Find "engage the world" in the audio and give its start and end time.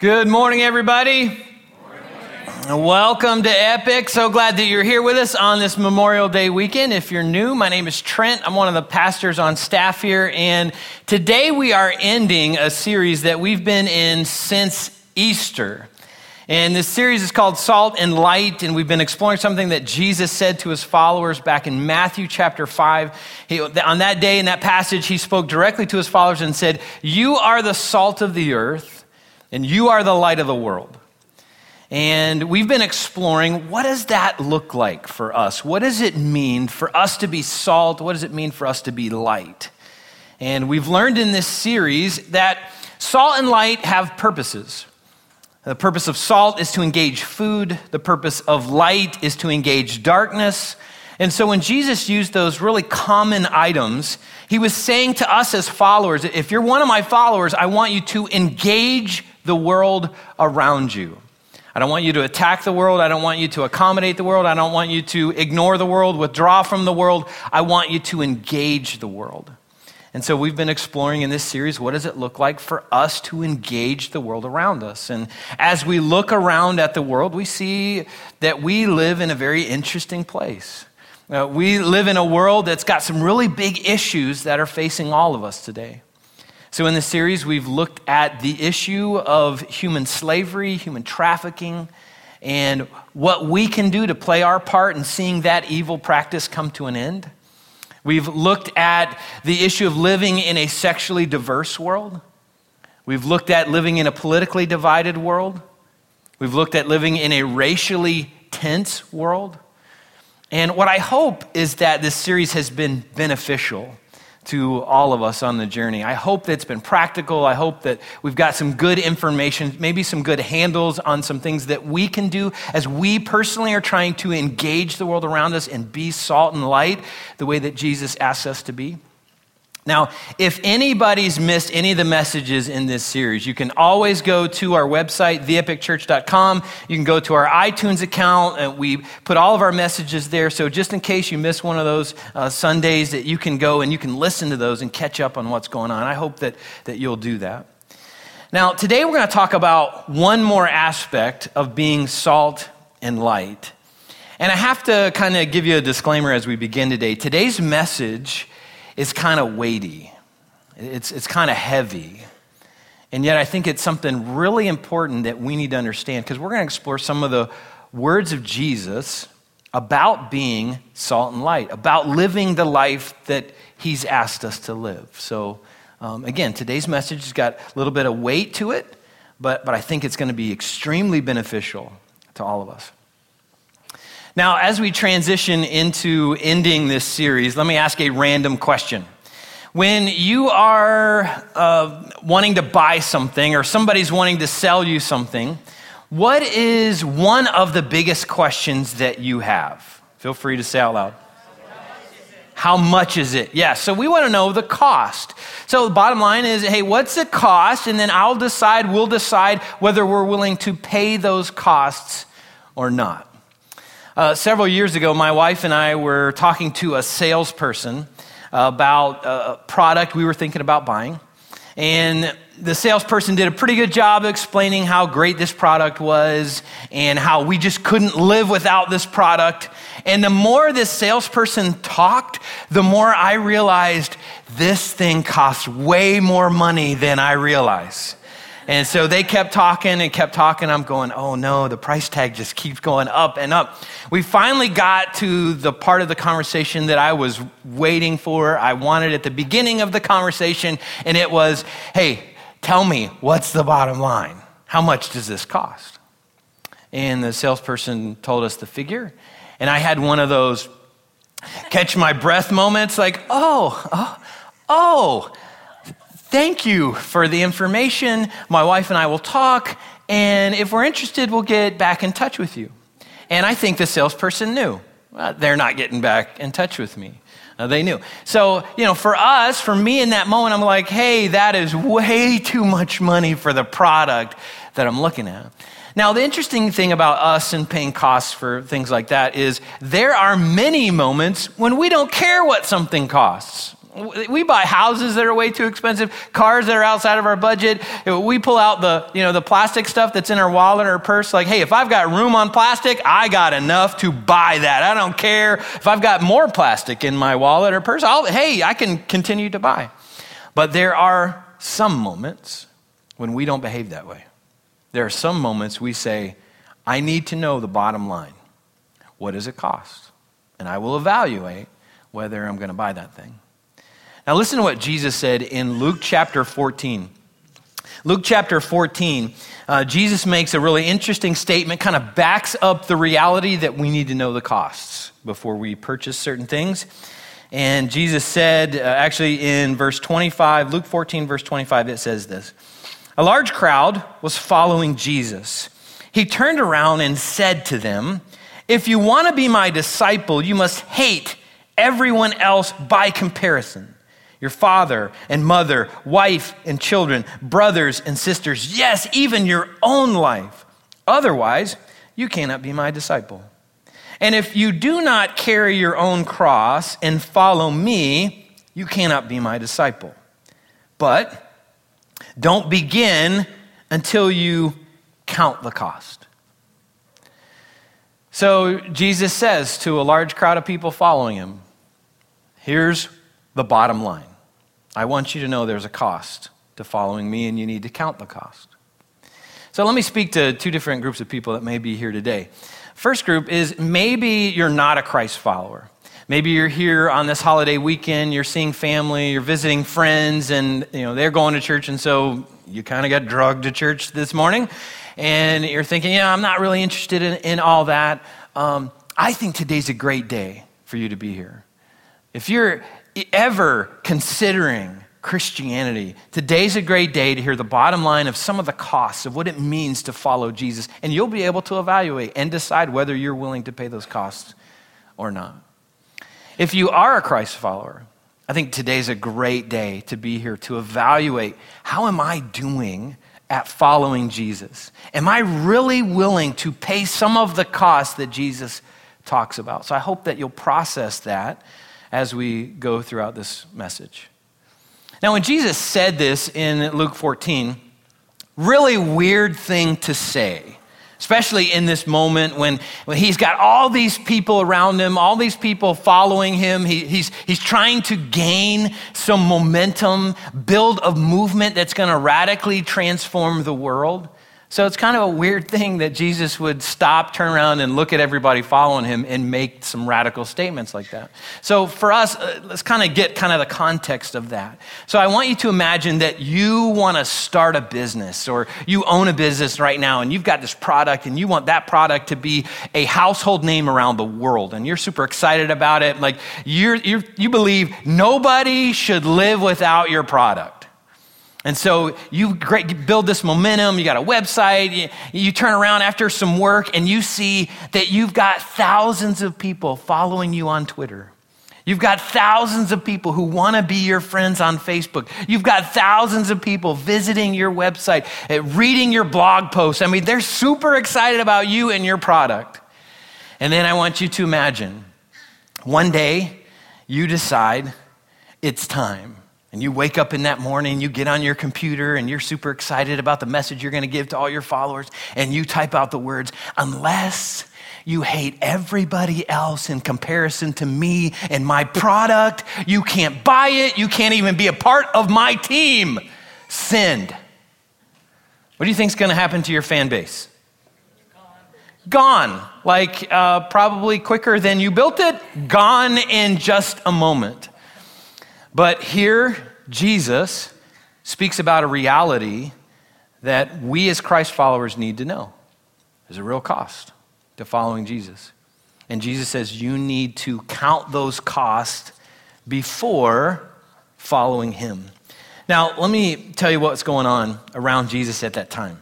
58.28-60.10, 68.22-69.52, 73.44-74.44, 124.32-125.24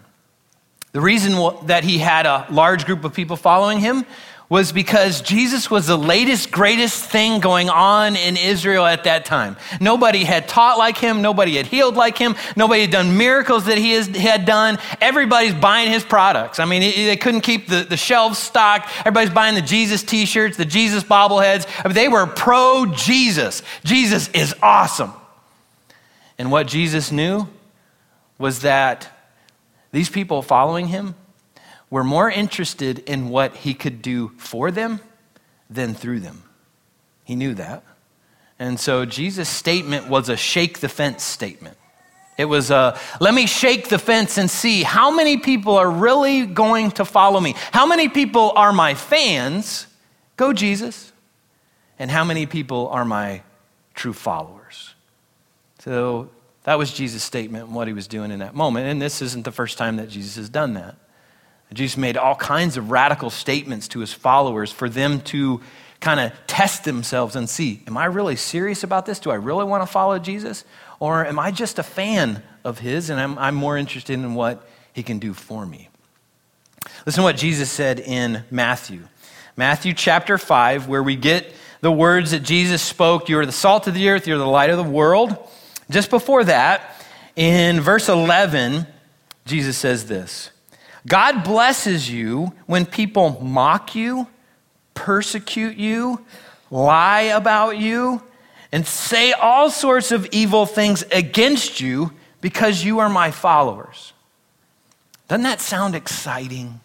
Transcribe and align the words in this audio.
The 0.93 1.01
reason 1.01 1.35
that 1.67 1.85
he 1.85 1.99
had 1.99 2.25
a 2.25 2.47
large 2.51 2.87
group 2.87 3.05
of 3.05 3.13
people 3.13 3.37
following 3.37 3.79
him 3.81 4.07
was 4.49 4.73
because 4.73 5.21
Jesus 5.21 5.71
was 5.71 5.89
the 5.89 5.99
latest, 5.99 6.51
greatest 6.51 7.05
thing 7.05 7.39
going 7.39 7.69
on 7.69 8.17
in 8.17 8.39
Israel 8.39 8.87
at 8.87 9.05
that 9.05 9.27
time. 9.27 9.59
Nobody 9.79 10.25
had 10.25 10.49
taught 10.49 10.79
like 10.79 10.97
him. 10.97 11.21
Nobody 11.21 11.57
had 11.57 11.67
healed 11.67 11.97
like 11.97 12.17
him. 12.17 12.35
Nobody 12.57 12.81
had 12.83 12.91
done 12.91 13.19
miracles 13.19 13.67
that 13.67 13.77
he 13.77 13.93
had 13.93 14.47
done. 14.47 14.79
Everybody's 15.03 15.53
buying 15.53 15.91
his 15.91 16.03
products. 16.03 16.61
I 16.61 16.65
mean, 16.65 16.81
they 16.81 17.17
couldn't 17.17 17.43
keep 17.43 17.69
the, 17.69 17.85
the 17.85 17.99
shelves 17.99 18.39
stocked. 18.39 18.89
Everybody's 19.01 19.35
buying 19.35 19.55
the 19.55 19.63
Jesus 19.63 20.03
t 20.03 20.25
shirts, 20.25 20.57
the 20.57 20.65
Jesus 20.65 21.05
bobbleheads. 21.05 21.67
I 21.85 21.89
mean, 21.89 21.95
they 21.95 22.09
were 22.09 22.27
pro 22.27 22.87
Jesus. 22.87 23.63
Jesus 23.85 24.29
is 24.29 24.55
awesome. 24.63 25.13
And 26.39 26.51
what 26.51 26.67
Jesus 26.67 27.13
knew 27.13 27.49
was 28.39 28.61
that 28.61 29.11
these 29.93 30.09
people 30.09 30.41
following 30.41 30.89
him 30.89 31.17
were 31.91 32.05
more 32.05 32.31
interested 32.31 32.99
in 33.01 33.29
what 33.29 33.57
he 33.57 33.75
could 33.75 34.03
do 34.03 34.29
for 34.37 34.71
them 34.71 35.01
than 35.71 35.95
through 35.95 36.21
them. 36.21 36.43
He 37.25 37.37
knew 37.37 37.55
that. 37.55 37.85
And 38.59 38.79
so 38.79 39.05
Jesus' 39.05 39.49
statement 39.49 40.09
was 40.09 40.29
a 40.29 40.37
shake 40.37 40.81
the 40.81 40.89
fence 40.89 41.23
statement. 41.23 41.77
It 42.37 42.47
was 42.47 42.71
a 42.71 42.99
let 43.21 43.35
me 43.35 43.47
shake 43.47 43.89
the 43.89 43.99
fence 43.99 44.39
and 44.39 44.51
see 44.51 44.83
how 44.83 45.11
many 45.11 45.37
people 45.39 45.77
are 45.77 45.91
really 45.91 46.47
going 46.47 46.93
to 46.93 47.05
follow 47.05 47.41
me. 47.41 47.55
How 47.73 47.87
many 47.87 48.09
people 48.09 48.53
are 48.55 48.73
my 48.73 48.95
fans? 48.95 49.87
Go, 50.37 50.53
Jesus. 50.53 51.13
And 51.99 52.11
how 52.11 52.23
many 52.23 52.47
people 52.47 52.89
are 52.89 53.05
my 53.05 53.43
true 53.95 54.13
followers? 54.13 54.95
So 55.81 56.31
that 56.63 56.79
was 56.79 56.93
Jesus' 56.93 57.25
statement 57.25 57.67
and 57.67 57.75
what 57.75 57.89
he 57.89 57.93
was 57.93 58.07
doing 58.07 58.31
in 58.31 58.39
that 58.39 58.55
moment. 58.55 58.87
And 58.87 59.03
this 59.03 59.21
isn't 59.21 59.45
the 59.45 59.53
first 59.53 59.79
time 59.79 59.97
that 59.97 60.09
Jesus 60.09 60.37
has 60.37 60.49
done 60.49 60.75
that. 60.75 60.95
Jesus 61.73 61.97
made 61.97 62.17
all 62.17 62.35
kinds 62.35 62.77
of 62.77 62.91
radical 62.91 63.31
statements 63.31 63.89
to 63.89 64.01
his 64.01 64.13
followers 64.13 64.73
for 64.73 64.89
them 64.89 65.21
to 65.23 65.61
kind 66.01 66.21
of 66.21 66.33
test 66.47 66.85
themselves 66.85 67.37
and 67.37 67.49
see 67.49 67.83
Am 67.87 67.97
I 67.97 68.07
really 68.07 68.37
serious 68.37 68.85
about 68.85 69.07
this? 69.07 69.19
Do 69.19 69.31
I 69.31 69.35
really 69.35 69.65
want 69.65 69.83
to 69.83 69.87
follow 69.87 70.19
Jesus? 70.19 70.65
Or 71.01 71.25
am 71.25 71.39
I 71.39 71.51
just 71.51 71.79
a 71.79 71.83
fan 71.83 72.43
of 72.65 72.79
his 72.79 73.11
and 73.11 73.21
I'm, 73.21 73.39
I'm 73.39 73.55
more 73.55 73.77
interested 73.77 74.15
in 74.15 74.35
what 74.35 74.69
he 74.93 75.03
can 75.03 75.19
do 75.19 75.35
for 75.35 75.65
me? 75.65 75.89
Listen 77.05 77.23
to 77.23 77.25
what 77.25 77.37
Jesus 77.37 77.71
said 77.71 78.01
in 78.01 78.45
Matthew. 78.51 79.07
Matthew 79.57 79.93
chapter 79.93 80.39
5, 80.39 80.89
where 80.89 81.03
we 81.03 81.17
get 81.17 81.53
the 81.81 81.93
words 81.93 82.31
that 82.31 82.43
Jesus 82.43 82.83
spoke 82.83 83.29
You 83.29 83.39
are 83.39 83.47
the 83.47 83.53
salt 83.53 83.87
of 83.87 83.95
the 83.95 84.09
earth, 84.09 84.27
you're 84.27 84.39
the 84.39 84.47
light 84.47 84.71
of 84.71 84.77
the 84.77 84.83
world. 84.83 85.37
Just 85.91 86.11
before 86.11 86.45
that, 86.45 87.03
in 87.35 87.81
verse 87.81 88.09
11, 88.09 88.87
Jesus 89.47 89.79
says 89.79 90.07
this. 90.07 90.51
God 91.09 91.43
blesses 91.43 92.11
you 92.11 92.53
when 92.67 92.87
people 92.87 93.43
mock 93.43 93.95
you, 93.95 94.27
persecute 94.95 95.77
you, 95.77 96.25
lie 96.71 97.23
about 97.23 97.79
you, 97.79 98.23
and 98.71 98.87
say 98.87 99.33
all 99.33 99.71
sorts 99.71 100.13
of 100.13 100.27
evil 100.31 100.67
things 100.67 101.03
against 101.11 101.81
you 101.81 102.13
because 102.41 102.85
you 102.85 102.99
are 102.99 103.09
my 103.09 103.31
followers. 103.31 104.13
Doesn't 105.29 105.45
that 105.45 105.61
sound 105.61 105.95
exciting? 105.95 106.81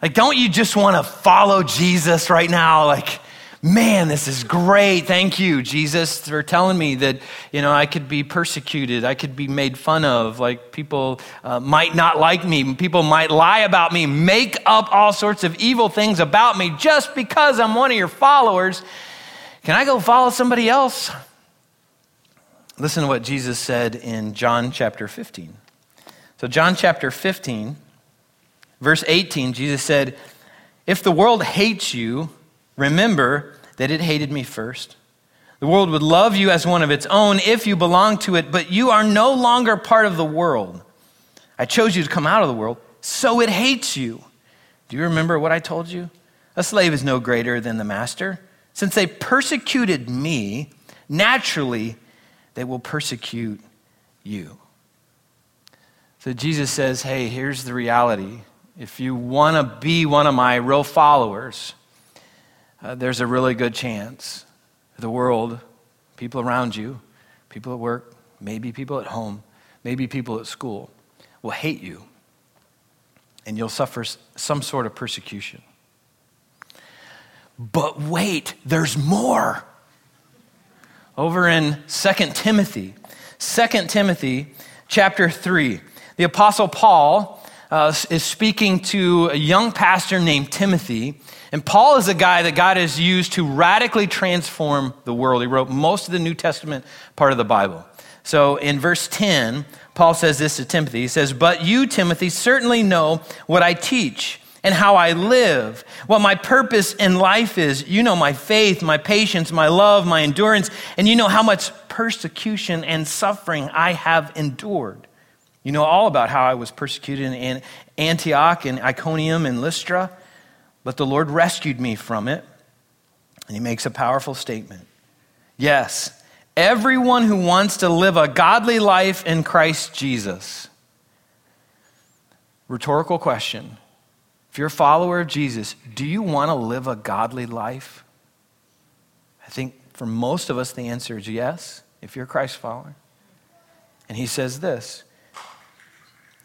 Like, 0.00 0.14
don't 0.14 0.36
you 0.36 0.48
just 0.48 0.76
want 0.76 0.96
to 0.96 1.02
follow 1.02 1.62
Jesus 1.62 2.30
right 2.30 2.50
now? 2.50 2.86
Like, 2.86 3.20
man, 3.64 4.08
this 4.08 4.28
is 4.28 4.44
great. 4.44 5.06
Thank 5.06 5.38
you, 5.38 5.62
Jesus, 5.62 6.28
for 6.28 6.42
telling 6.42 6.76
me 6.76 6.96
that, 6.96 7.20
you 7.50 7.62
know, 7.62 7.72
I 7.72 7.86
could 7.86 8.10
be 8.10 8.22
persecuted. 8.22 9.04
I 9.04 9.14
could 9.14 9.34
be 9.34 9.48
made 9.48 9.78
fun 9.78 10.04
of. 10.04 10.38
Like, 10.38 10.70
people 10.70 11.18
uh, 11.42 11.60
might 11.60 11.94
not 11.94 12.18
like 12.18 12.44
me. 12.44 12.74
People 12.74 13.02
might 13.02 13.30
lie 13.30 13.60
about 13.60 13.90
me, 13.90 14.04
make 14.04 14.58
up 14.66 14.92
all 14.92 15.14
sorts 15.14 15.44
of 15.44 15.56
evil 15.56 15.88
things 15.88 16.20
about 16.20 16.58
me 16.58 16.74
just 16.78 17.14
because 17.14 17.58
I'm 17.58 17.74
one 17.74 17.90
of 17.90 17.96
your 17.96 18.06
followers. 18.06 18.82
Can 19.62 19.74
I 19.74 19.86
go 19.86 19.98
follow 19.98 20.28
somebody 20.28 20.68
else? 20.68 21.10
Listen 22.78 23.04
to 23.04 23.08
what 23.08 23.22
Jesus 23.22 23.58
said 23.58 23.94
in 23.94 24.34
John 24.34 24.72
chapter 24.72 25.08
15. 25.08 25.54
So, 26.38 26.48
John 26.48 26.76
chapter 26.76 27.10
15, 27.10 27.76
verse 28.82 29.04
18, 29.08 29.54
Jesus 29.54 29.82
said, 29.82 30.18
If 30.86 31.02
the 31.02 31.12
world 31.12 31.42
hates 31.42 31.94
you, 31.94 32.28
remember 32.76 33.54
that 33.76 33.90
it 33.90 34.00
hated 34.00 34.30
me 34.30 34.42
first. 34.42 34.96
The 35.60 35.66
world 35.66 35.90
would 35.90 36.02
love 36.02 36.36
you 36.36 36.50
as 36.50 36.66
one 36.66 36.82
of 36.82 36.90
its 36.90 37.06
own 37.06 37.38
if 37.38 37.66
you 37.66 37.76
belong 37.76 38.18
to 38.18 38.36
it, 38.36 38.50
but 38.50 38.70
you 38.70 38.90
are 38.90 39.04
no 39.04 39.32
longer 39.32 39.76
part 39.76 40.06
of 40.06 40.16
the 40.16 40.24
world. 40.24 40.82
I 41.58 41.64
chose 41.64 41.96
you 41.96 42.02
to 42.02 42.08
come 42.08 42.26
out 42.26 42.42
of 42.42 42.48
the 42.48 42.54
world, 42.54 42.78
so 43.00 43.40
it 43.40 43.48
hates 43.48 43.96
you. 43.96 44.24
Do 44.88 44.96
you 44.96 45.04
remember 45.04 45.38
what 45.38 45.52
I 45.52 45.60
told 45.60 45.88
you? 45.88 46.10
A 46.56 46.62
slave 46.62 46.92
is 46.92 47.02
no 47.02 47.20
greater 47.20 47.60
than 47.60 47.78
the 47.78 47.84
master. 47.84 48.40
Since 48.74 48.94
they 48.94 49.06
persecuted 49.06 50.10
me, 50.10 50.70
naturally 51.08 51.96
they 52.54 52.64
will 52.64 52.78
persecute 52.78 53.60
you. 54.22 54.58
So 56.18 56.32
Jesus 56.32 56.70
says, 56.70 57.02
hey, 57.02 57.28
here's 57.28 57.64
the 57.64 57.74
reality. 57.74 58.40
If 58.78 58.98
you 58.98 59.14
want 59.14 59.56
to 59.56 59.76
be 59.80 60.06
one 60.06 60.26
of 60.26 60.34
my 60.34 60.56
real 60.56 60.84
followers, 60.84 61.74
uh, 62.84 62.94
there's 62.94 63.20
a 63.20 63.26
really 63.26 63.54
good 63.54 63.74
chance 63.74 64.44
the 64.98 65.10
world, 65.10 65.58
people 66.16 66.40
around 66.40 66.76
you, 66.76 67.00
people 67.48 67.72
at 67.72 67.78
work, 67.78 68.14
maybe 68.40 68.70
people 68.70 69.00
at 69.00 69.06
home, 69.06 69.42
maybe 69.82 70.06
people 70.06 70.38
at 70.38 70.46
school, 70.46 70.90
will 71.42 71.50
hate 71.50 71.82
you 71.82 72.04
and 73.46 73.58
you'll 73.58 73.68
suffer 73.68 74.04
some 74.36 74.62
sort 74.62 74.86
of 74.86 74.94
persecution. 74.94 75.62
But 77.58 78.00
wait, 78.00 78.54
there's 78.64 78.96
more. 78.96 79.64
Over 81.16 81.48
in 81.48 81.82
2 81.88 82.12
Timothy, 82.34 82.94
2 83.38 83.66
Timothy 83.86 84.52
chapter 84.88 85.30
3, 85.30 85.80
the 86.16 86.24
Apostle 86.24 86.68
Paul 86.68 87.33
uh, 87.74 87.92
is 88.08 88.22
speaking 88.22 88.78
to 88.78 89.30
a 89.30 89.34
young 89.34 89.72
pastor 89.72 90.20
named 90.20 90.52
Timothy. 90.52 91.18
And 91.50 91.66
Paul 91.66 91.96
is 91.96 92.06
a 92.06 92.14
guy 92.14 92.42
that 92.42 92.54
God 92.54 92.76
has 92.76 93.00
used 93.00 93.32
to 93.32 93.44
radically 93.44 94.06
transform 94.06 94.94
the 95.02 95.12
world. 95.12 95.42
He 95.42 95.48
wrote 95.48 95.68
most 95.68 96.06
of 96.06 96.12
the 96.12 96.20
New 96.20 96.34
Testament 96.34 96.84
part 97.16 97.32
of 97.32 97.38
the 97.38 97.44
Bible. 97.44 97.84
So 98.22 98.58
in 98.58 98.78
verse 98.78 99.08
10, 99.08 99.64
Paul 99.94 100.14
says 100.14 100.38
this 100.38 100.58
to 100.58 100.64
Timothy. 100.64 101.00
He 101.00 101.08
says, 101.08 101.32
But 101.32 101.64
you, 101.64 101.88
Timothy, 101.88 102.28
certainly 102.28 102.84
know 102.84 103.22
what 103.48 103.64
I 103.64 103.74
teach 103.74 104.40
and 104.62 104.72
how 104.72 104.94
I 104.94 105.10
live, 105.10 105.82
what 106.06 106.20
my 106.20 106.36
purpose 106.36 106.94
in 106.94 107.18
life 107.18 107.58
is. 107.58 107.88
You 107.88 108.04
know 108.04 108.14
my 108.14 108.34
faith, 108.34 108.82
my 108.82 108.98
patience, 108.98 109.50
my 109.50 109.66
love, 109.66 110.06
my 110.06 110.22
endurance, 110.22 110.70
and 110.96 111.08
you 111.08 111.16
know 111.16 111.26
how 111.26 111.42
much 111.42 111.72
persecution 111.88 112.84
and 112.84 113.04
suffering 113.04 113.68
I 113.70 113.94
have 113.94 114.30
endured. 114.36 115.08
You 115.64 115.72
know 115.72 115.82
all 115.82 116.06
about 116.06 116.28
how 116.28 116.44
I 116.44 116.54
was 116.54 116.70
persecuted 116.70 117.32
in 117.32 117.62
Antioch 117.98 118.66
and 118.66 118.78
Iconium 118.78 119.46
and 119.46 119.60
Lystra, 119.60 120.10
but 120.84 120.96
the 120.96 121.06
Lord 121.06 121.30
rescued 121.30 121.80
me 121.80 121.96
from 121.96 122.28
it. 122.28 122.44
And 123.48 123.56
he 123.56 123.60
makes 123.60 123.84
a 123.84 123.90
powerful 123.90 124.34
statement. 124.34 124.86
Yes, 125.56 126.22
everyone 126.56 127.24
who 127.24 127.44
wants 127.44 127.78
to 127.78 127.88
live 127.88 128.16
a 128.16 128.28
godly 128.28 128.78
life 128.78 129.26
in 129.26 129.42
Christ 129.42 129.94
Jesus. 129.94 130.68
Rhetorical 132.68 133.18
question. 133.18 133.76
If 134.50 134.58
you're 134.58 134.68
a 134.68 134.70
follower 134.70 135.20
of 135.20 135.26
Jesus, 135.26 135.74
do 135.94 136.06
you 136.06 136.22
want 136.22 136.50
to 136.50 136.54
live 136.54 136.86
a 136.86 136.96
godly 136.96 137.46
life? 137.46 138.04
I 139.46 139.50
think 139.50 139.74
for 139.94 140.06
most 140.06 140.50
of 140.50 140.58
us, 140.58 140.72
the 140.72 140.88
answer 140.88 141.18
is 141.18 141.28
yes, 141.28 141.82
if 142.00 142.16
you're 142.16 142.24
a 142.24 142.28
Christ 142.28 142.56
follower. 142.58 142.94
And 144.08 144.18
he 144.18 144.26
says 144.26 144.60
this 144.60 145.04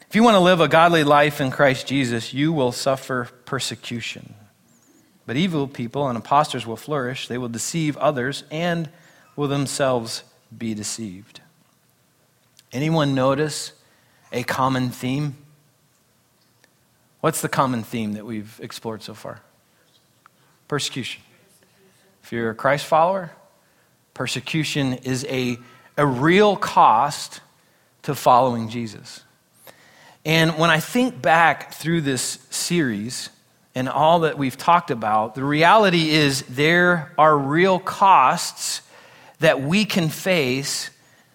if 0.09 0.15
you 0.15 0.23
want 0.23 0.33
to 0.33 0.39
live 0.39 0.59
a 0.59 0.67
godly 0.67 1.03
life 1.03 1.39
in 1.39 1.51
Christ 1.51 1.85
Jesus, 1.85 2.33
you 2.33 2.51
will 2.51 2.71
suffer 2.71 3.29
persecution. 3.45 4.33
But 5.27 5.37
evil 5.37 5.67
people 5.67 6.07
and 6.07 6.15
impostors 6.15 6.65
will 6.65 6.77
flourish. 6.77 7.27
They 7.27 7.37
will 7.37 7.47
deceive 7.47 7.95
others 7.97 8.43
and 8.49 8.89
will 9.35 9.47
themselves 9.47 10.23
be 10.57 10.73
deceived. 10.73 11.41
Anyone 12.71 13.13
notice 13.13 13.73
a 14.31 14.41
common 14.41 14.89
theme? 14.89 15.35
What's 17.21 17.41
the 17.41 17.49
common 17.49 17.83
theme 17.83 18.13
that 18.13 18.25
we've 18.25 18.59
explored 18.63 19.03
so 19.03 19.13
far? 19.13 19.41
Persecution. 20.67 21.21
If 22.23 22.31
you're 22.31 22.49
a 22.49 22.55
Christ 22.55 22.87
follower, 22.87 23.31
persecution 24.15 24.93
is 24.93 25.23
a, 25.29 25.59
a 25.95 26.07
real 26.07 26.55
cost 26.55 27.41
to 28.01 28.15
following 28.15 28.69
Jesus. 28.69 29.23
And 30.25 30.57
when 30.57 30.69
I 30.69 30.79
think 30.79 31.21
back 31.21 31.73
through 31.73 32.01
this 32.01 32.39
series 32.49 33.29
and 33.73 33.87
all 33.87 34.21
that 34.21 34.37
we've 34.37 34.57
talked 34.57 34.91
about, 34.91 35.35
the 35.35 35.43
reality 35.43 36.09
is 36.09 36.43
there 36.43 37.13
are 37.17 37.37
real 37.37 37.79
costs 37.79 38.81
that 39.39 39.61
we 39.61 39.85
can 39.85 40.09
face 40.09 40.89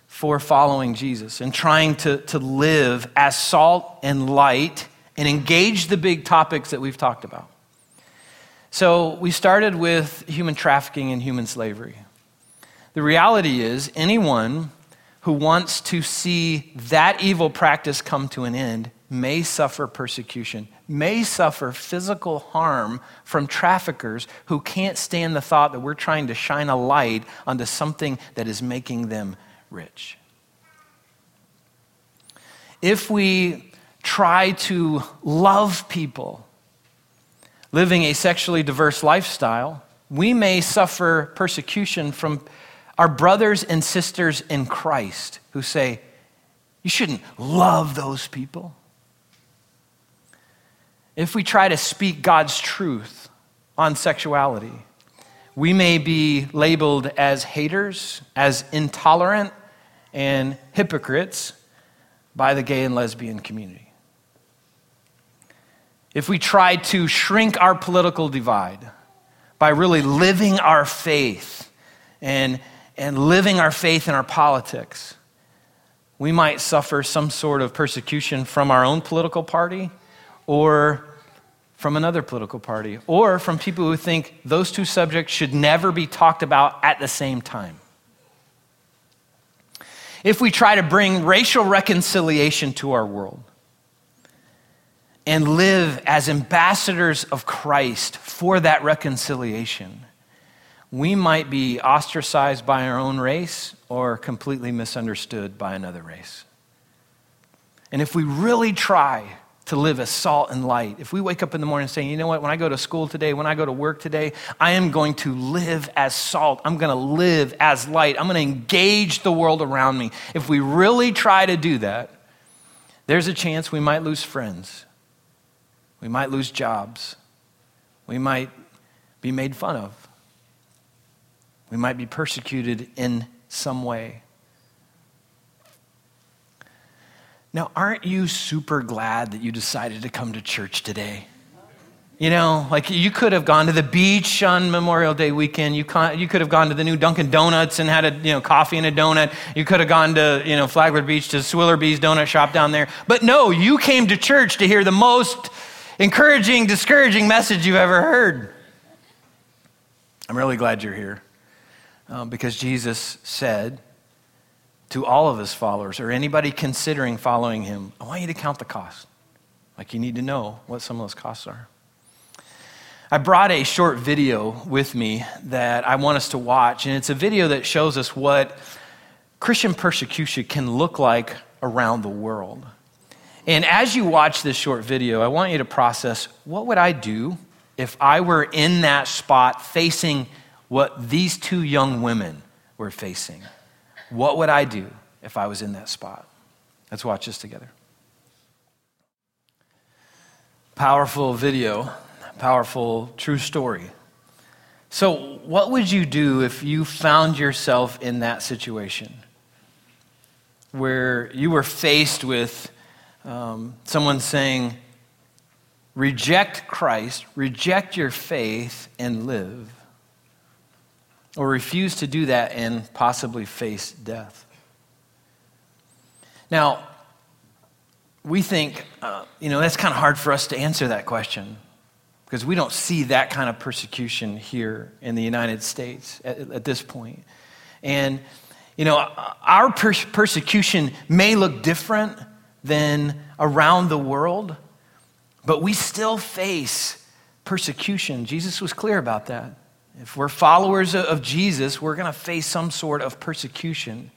for 0.06 0.38
following 0.38 0.94
Jesus 0.94 1.40
and 1.40 1.52
trying 1.52 1.96
to, 1.96 2.18
to 2.18 2.38
live 2.38 3.10
as 3.16 3.36
salt 3.36 3.98
and 4.02 4.28
light 4.28 4.86
and 5.16 5.28
engage 5.28 5.88
the 5.88 5.96
big 5.96 6.24
topics 6.24 6.70
that 6.70 6.80
we've 6.80 6.96
talked 6.96 7.24
about. 7.24 7.50
So 8.70 9.14
we 9.14 9.30
started 9.30 9.74
with 9.74 10.28
human 10.28 10.54
trafficking 10.54 11.12
and 11.12 11.22
human 11.22 11.46
slavery. 11.46 11.96
The 12.94 13.02
reality 13.02 13.60
is, 13.60 13.90
anyone 13.96 14.70
who 15.24 15.32
wants 15.32 15.80
to 15.80 16.02
see 16.02 16.70
that 16.76 17.22
evil 17.22 17.48
practice 17.48 18.02
come 18.02 18.28
to 18.28 18.44
an 18.44 18.54
end 18.54 18.90
may 19.08 19.42
suffer 19.42 19.86
persecution, 19.86 20.68
may 20.86 21.22
suffer 21.22 21.72
physical 21.72 22.40
harm 22.40 23.00
from 23.24 23.46
traffickers 23.46 24.28
who 24.46 24.60
can't 24.60 24.98
stand 24.98 25.34
the 25.34 25.40
thought 25.40 25.72
that 25.72 25.80
we're 25.80 25.94
trying 25.94 26.26
to 26.26 26.34
shine 26.34 26.68
a 26.68 26.76
light 26.76 27.24
onto 27.46 27.64
something 27.64 28.18
that 28.34 28.46
is 28.46 28.60
making 28.60 29.08
them 29.08 29.34
rich. 29.70 30.18
If 32.82 33.08
we 33.08 33.72
try 34.02 34.50
to 34.50 35.02
love 35.22 35.88
people 35.88 36.46
living 37.72 38.02
a 38.02 38.12
sexually 38.12 38.62
diverse 38.62 39.02
lifestyle, 39.02 39.82
we 40.10 40.34
may 40.34 40.60
suffer 40.60 41.32
persecution 41.34 42.12
from 42.12 42.44
our 42.96 43.08
brothers 43.08 43.64
and 43.64 43.82
sisters 43.82 44.42
in 44.48 44.66
Christ 44.66 45.40
who 45.50 45.62
say, 45.62 46.00
You 46.82 46.90
shouldn't 46.90 47.20
love 47.38 47.94
those 47.94 48.28
people. 48.28 48.74
If 51.16 51.34
we 51.34 51.44
try 51.44 51.68
to 51.68 51.76
speak 51.76 52.22
God's 52.22 52.58
truth 52.58 53.28
on 53.78 53.96
sexuality, 53.96 54.72
we 55.56 55.72
may 55.72 55.98
be 55.98 56.46
labeled 56.52 57.06
as 57.16 57.44
haters, 57.44 58.20
as 58.34 58.64
intolerant, 58.72 59.52
and 60.12 60.56
hypocrites 60.72 61.52
by 62.34 62.54
the 62.54 62.62
gay 62.62 62.84
and 62.84 62.94
lesbian 62.94 63.38
community. 63.38 63.92
If 66.14 66.28
we 66.28 66.38
try 66.38 66.76
to 66.76 67.08
shrink 67.08 67.60
our 67.60 67.74
political 67.74 68.28
divide 68.28 68.90
by 69.58 69.70
really 69.70 70.02
living 70.02 70.58
our 70.60 70.84
faith 70.84 71.70
and, 72.20 72.60
and 72.96 73.18
living 73.18 73.60
our 73.60 73.70
faith 73.70 74.08
in 74.08 74.14
our 74.14 74.24
politics, 74.24 75.14
we 76.18 76.32
might 76.32 76.60
suffer 76.60 77.02
some 77.02 77.30
sort 77.30 77.60
of 77.60 77.74
persecution 77.74 78.44
from 78.44 78.70
our 78.70 78.84
own 78.84 79.00
political 79.00 79.42
party 79.42 79.90
or 80.46 81.04
from 81.76 81.96
another 81.96 82.22
political 82.22 82.60
party 82.60 82.98
or 83.06 83.38
from 83.38 83.58
people 83.58 83.84
who 83.84 83.96
think 83.96 84.40
those 84.44 84.70
two 84.70 84.84
subjects 84.84 85.32
should 85.32 85.52
never 85.52 85.92
be 85.92 86.06
talked 86.06 86.42
about 86.42 86.82
at 86.82 86.98
the 86.98 87.08
same 87.08 87.42
time. 87.42 87.78
If 90.22 90.40
we 90.40 90.50
try 90.50 90.76
to 90.76 90.82
bring 90.82 91.26
racial 91.26 91.64
reconciliation 91.64 92.72
to 92.74 92.92
our 92.92 93.04
world 93.04 93.42
and 95.26 95.56
live 95.56 96.02
as 96.06 96.28
ambassadors 96.28 97.24
of 97.24 97.44
Christ 97.44 98.16
for 98.16 98.60
that 98.60 98.82
reconciliation, 98.82 100.06
we 100.94 101.16
might 101.16 101.50
be 101.50 101.80
ostracized 101.80 102.64
by 102.64 102.86
our 102.86 102.98
own 102.98 103.18
race 103.18 103.74
or 103.88 104.16
completely 104.16 104.70
misunderstood 104.70 105.58
by 105.58 105.74
another 105.74 106.02
race. 106.02 106.44
And 107.90 108.00
if 108.00 108.14
we 108.14 108.22
really 108.22 108.72
try 108.72 109.28
to 109.66 109.76
live 109.76 109.98
as 109.98 110.10
salt 110.10 110.50
and 110.50 110.66
light. 110.66 110.96
If 111.00 111.10
we 111.10 111.22
wake 111.22 111.42
up 111.42 111.54
in 111.54 111.60
the 111.60 111.66
morning 111.66 111.88
saying, 111.88 112.10
you 112.10 112.18
know 112.18 112.26
what, 112.26 112.42
when 112.42 112.50
I 112.50 112.56
go 112.56 112.68
to 112.68 112.76
school 112.76 113.08
today, 113.08 113.32
when 113.32 113.46
I 113.46 113.54
go 113.54 113.64
to 113.64 113.72
work 113.72 113.98
today, 113.98 114.34
I 114.60 114.72
am 114.72 114.90
going 114.90 115.14
to 115.14 115.34
live 115.34 115.88
as 115.96 116.14
salt. 116.14 116.60
I'm 116.66 116.76
going 116.76 116.90
to 116.90 117.02
live 117.02 117.54
as 117.58 117.88
light. 117.88 118.20
I'm 118.20 118.26
going 118.26 118.34
to 118.46 118.52
engage 118.52 119.22
the 119.22 119.32
world 119.32 119.62
around 119.62 119.96
me. 119.96 120.10
If 120.34 120.50
we 120.50 120.60
really 120.60 121.12
try 121.12 121.46
to 121.46 121.56
do 121.56 121.78
that, 121.78 122.10
there's 123.06 123.26
a 123.26 123.32
chance 123.32 123.72
we 123.72 123.80
might 123.80 124.02
lose 124.02 124.22
friends. 124.22 124.84
We 126.02 126.08
might 126.08 126.30
lose 126.30 126.50
jobs. 126.50 127.16
We 128.06 128.18
might 128.18 128.50
be 129.22 129.32
made 129.32 129.56
fun 129.56 129.76
of. 129.76 130.03
We 131.70 131.76
might 131.76 131.96
be 131.96 132.06
persecuted 132.06 132.88
in 132.96 133.26
some 133.48 133.84
way. 133.84 134.22
Now, 137.52 137.70
aren't 137.76 138.04
you 138.04 138.26
super 138.26 138.82
glad 138.82 139.32
that 139.32 139.40
you 139.40 139.52
decided 139.52 140.02
to 140.02 140.08
come 140.08 140.32
to 140.32 140.42
church 140.42 140.82
today? 140.82 141.28
You 142.18 142.30
know, 142.30 142.66
like 142.70 142.90
you 142.90 143.10
could 143.10 143.32
have 143.32 143.44
gone 143.44 143.66
to 143.66 143.72
the 143.72 143.82
beach 143.82 144.42
on 144.42 144.70
Memorial 144.70 145.14
Day 145.14 145.32
weekend. 145.32 145.74
You, 145.76 145.84
you 146.16 146.28
could 146.28 146.40
have 146.40 146.48
gone 146.48 146.68
to 146.68 146.74
the 146.74 146.84
new 146.84 146.96
Dunkin' 146.96 147.30
Donuts 147.30 147.80
and 147.80 147.88
had 147.88 148.04
a 148.04 148.14
you 148.14 148.32
know 148.32 148.40
coffee 148.40 148.76
and 148.76 148.86
a 148.86 148.92
donut. 148.92 149.32
You 149.56 149.64
could 149.64 149.80
have 149.80 149.88
gone 149.88 150.14
to 150.14 150.42
you 150.44 150.54
know 150.54 150.68
Flagler 150.68 151.02
Beach 151.02 151.28
to 151.30 151.38
Swillerby's 151.38 151.98
donut 151.98 152.26
shop 152.26 152.52
down 152.52 152.70
there. 152.70 152.86
But 153.08 153.24
no, 153.24 153.50
you 153.50 153.78
came 153.78 154.06
to 154.08 154.16
church 154.16 154.58
to 154.58 154.68
hear 154.68 154.84
the 154.84 154.92
most 154.92 155.50
encouraging, 155.98 156.66
discouraging 156.66 157.26
message 157.26 157.66
you've 157.66 157.76
ever 157.76 158.00
heard. 158.00 158.54
I'm 160.28 160.38
really 160.38 160.56
glad 160.56 160.84
you're 160.84 160.94
here 160.94 161.23
uh, 162.08 162.24
because 162.24 162.56
Jesus 162.56 163.18
said 163.22 163.80
to 164.90 165.04
all 165.04 165.28
of 165.28 165.38
his 165.38 165.54
followers 165.54 166.00
or 166.00 166.10
anybody 166.10 166.52
considering 166.52 167.16
following 167.16 167.62
him, 167.62 167.92
I 168.00 168.04
want 168.04 168.20
you 168.20 168.26
to 168.28 168.34
count 168.34 168.58
the 168.58 168.64
cost. 168.64 169.06
Like 169.76 169.92
you 169.92 170.00
need 170.00 170.16
to 170.16 170.22
know 170.22 170.60
what 170.66 170.82
some 170.82 171.00
of 171.00 171.04
those 171.04 171.14
costs 171.14 171.46
are. 171.46 171.68
I 173.10 173.18
brought 173.18 173.50
a 173.50 173.64
short 173.64 173.98
video 173.98 174.62
with 174.66 174.94
me 174.94 175.24
that 175.44 175.86
I 175.86 175.96
want 175.96 176.16
us 176.16 176.30
to 176.30 176.38
watch, 176.38 176.86
and 176.86 176.96
it's 176.96 177.10
a 177.10 177.14
video 177.14 177.48
that 177.48 177.66
shows 177.66 177.96
us 177.96 178.16
what 178.16 178.58
Christian 179.40 179.74
persecution 179.74 180.44
can 180.44 180.70
look 180.70 180.98
like 180.98 181.36
around 181.62 182.02
the 182.02 182.08
world. 182.08 182.64
And 183.46 183.64
as 183.64 183.94
you 183.94 184.04
watch 184.04 184.42
this 184.42 184.56
short 184.56 184.84
video, 184.84 185.20
I 185.20 185.28
want 185.28 185.52
you 185.52 185.58
to 185.58 185.64
process 185.64 186.28
what 186.44 186.66
would 186.66 186.78
I 186.78 186.92
do 186.92 187.36
if 187.76 187.96
I 188.00 188.20
were 188.20 188.42
in 188.42 188.80
that 188.82 189.06
spot 189.06 189.60
facing 189.60 190.26
what 190.74 191.08
these 191.08 191.38
two 191.38 191.62
young 191.62 192.02
women 192.02 192.42
were 192.78 192.90
facing? 192.90 193.40
What 194.10 194.38
would 194.38 194.48
I 194.48 194.64
do 194.64 194.90
if 195.22 195.36
I 195.36 195.46
was 195.46 195.62
in 195.62 195.72
that 195.74 195.88
spot? 195.88 196.28
Let's 196.90 197.04
watch 197.04 197.26
this 197.26 197.38
together. 197.38 197.70
Powerful 200.74 201.32
video, 201.32 201.90
powerful 202.40 203.14
true 203.16 203.38
story. 203.38 203.88
So, 204.90 205.38
what 205.44 205.70
would 205.70 205.88
you 205.88 206.04
do 206.04 206.42
if 206.42 206.64
you 206.64 206.84
found 206.84 207.38
yourself 207.38 208.02
in 208.02 208.18
that 208.18 208.42
situation 208.42 209.14
where 210.72 211.30
you 211.34 211.52
were 211.52 211.62
faced 211.62 212.24
with 212.24 212.68
um, 213.24 213.74
someone 213.84 214.18
saying, 214.18 214.74
reject 215.94 216.66
Christ, 216.66 217.26
reject 217.36 217.96
your 217.96 218.10
faith, 218.10 218.88
and 218.98 219.28
live? 219.28 219.70
Or 221.36 221.48
refuse 221.48 221.96
to 221.96 222.06
do 222.06 222.26
that 222.26 222.52
and 222.52 222.92
possibly 222.94 223.44
face 223.44 223.92
death. 223.92 224.46
Now, 226.50 226.86
we 228.24 228.40
think, 228.42 228.84
uh, 229.02 229.24
you 229.40 229.50
know, 229.50 229.60
that's 229.60 229.76
kind 229.76 229.92
of 229.92 229.98
hard 229.98 230.18
for 230.18 230.32
us 230.32 230.46
to 230.48 230.56
answer 230.56 230.88
that 230.88 231.06
question 231.06 231.56
because 232.24 232.44
we 232.44 232.54
don't 232.54 232.72
see 232.72 233.04
that 233.04 233.30
kind 233.30 233.50
of 233.50 233.58
persecution 233.58 234.36
here 234.36 234.92
in 235.02 235.14
the 235.14 235.22
United 235.22 235.62
States 235.62 236.20
at, 236.24 236.38
at 236.50 236.64
this 236.64 236.82
point. 236.82 237.22
And, 237.82 238.20
you 238.76 238.84
know, 238.84 238.96
our 238.96 239.72
pers- 239.72 240.04
persecution 240.06 240.92
may 241.08 241.34
look 241.34 241.62
different 241.62 242.16
than 242.62 243.20
around 243.38 243.88
the 243.88 243.98
world, 243.98 244.56
but 245.44 245.60
we 245.60 245.74
still 245.74 246.16
face 246.16 247.04
persecution. 247.44 248.24
Jesus 248.24 248.62
was 248.62 248.72
clear 248.72 248.98
about 248.98 249.26
that. 249.26 249.58
If 250.02 250.16
we're 250.16 250.28
followers 250.28 250.94
of 250.94 251.22
Jesus, 251.22 251.80
we're 251.80 251.94
going 251.94 252.06
to 252.06 252.12
face 252.12 252.46
some 252.46 252.70
sort 252.70 253.00
of 253.00 253.20
persecution 253.20 254.10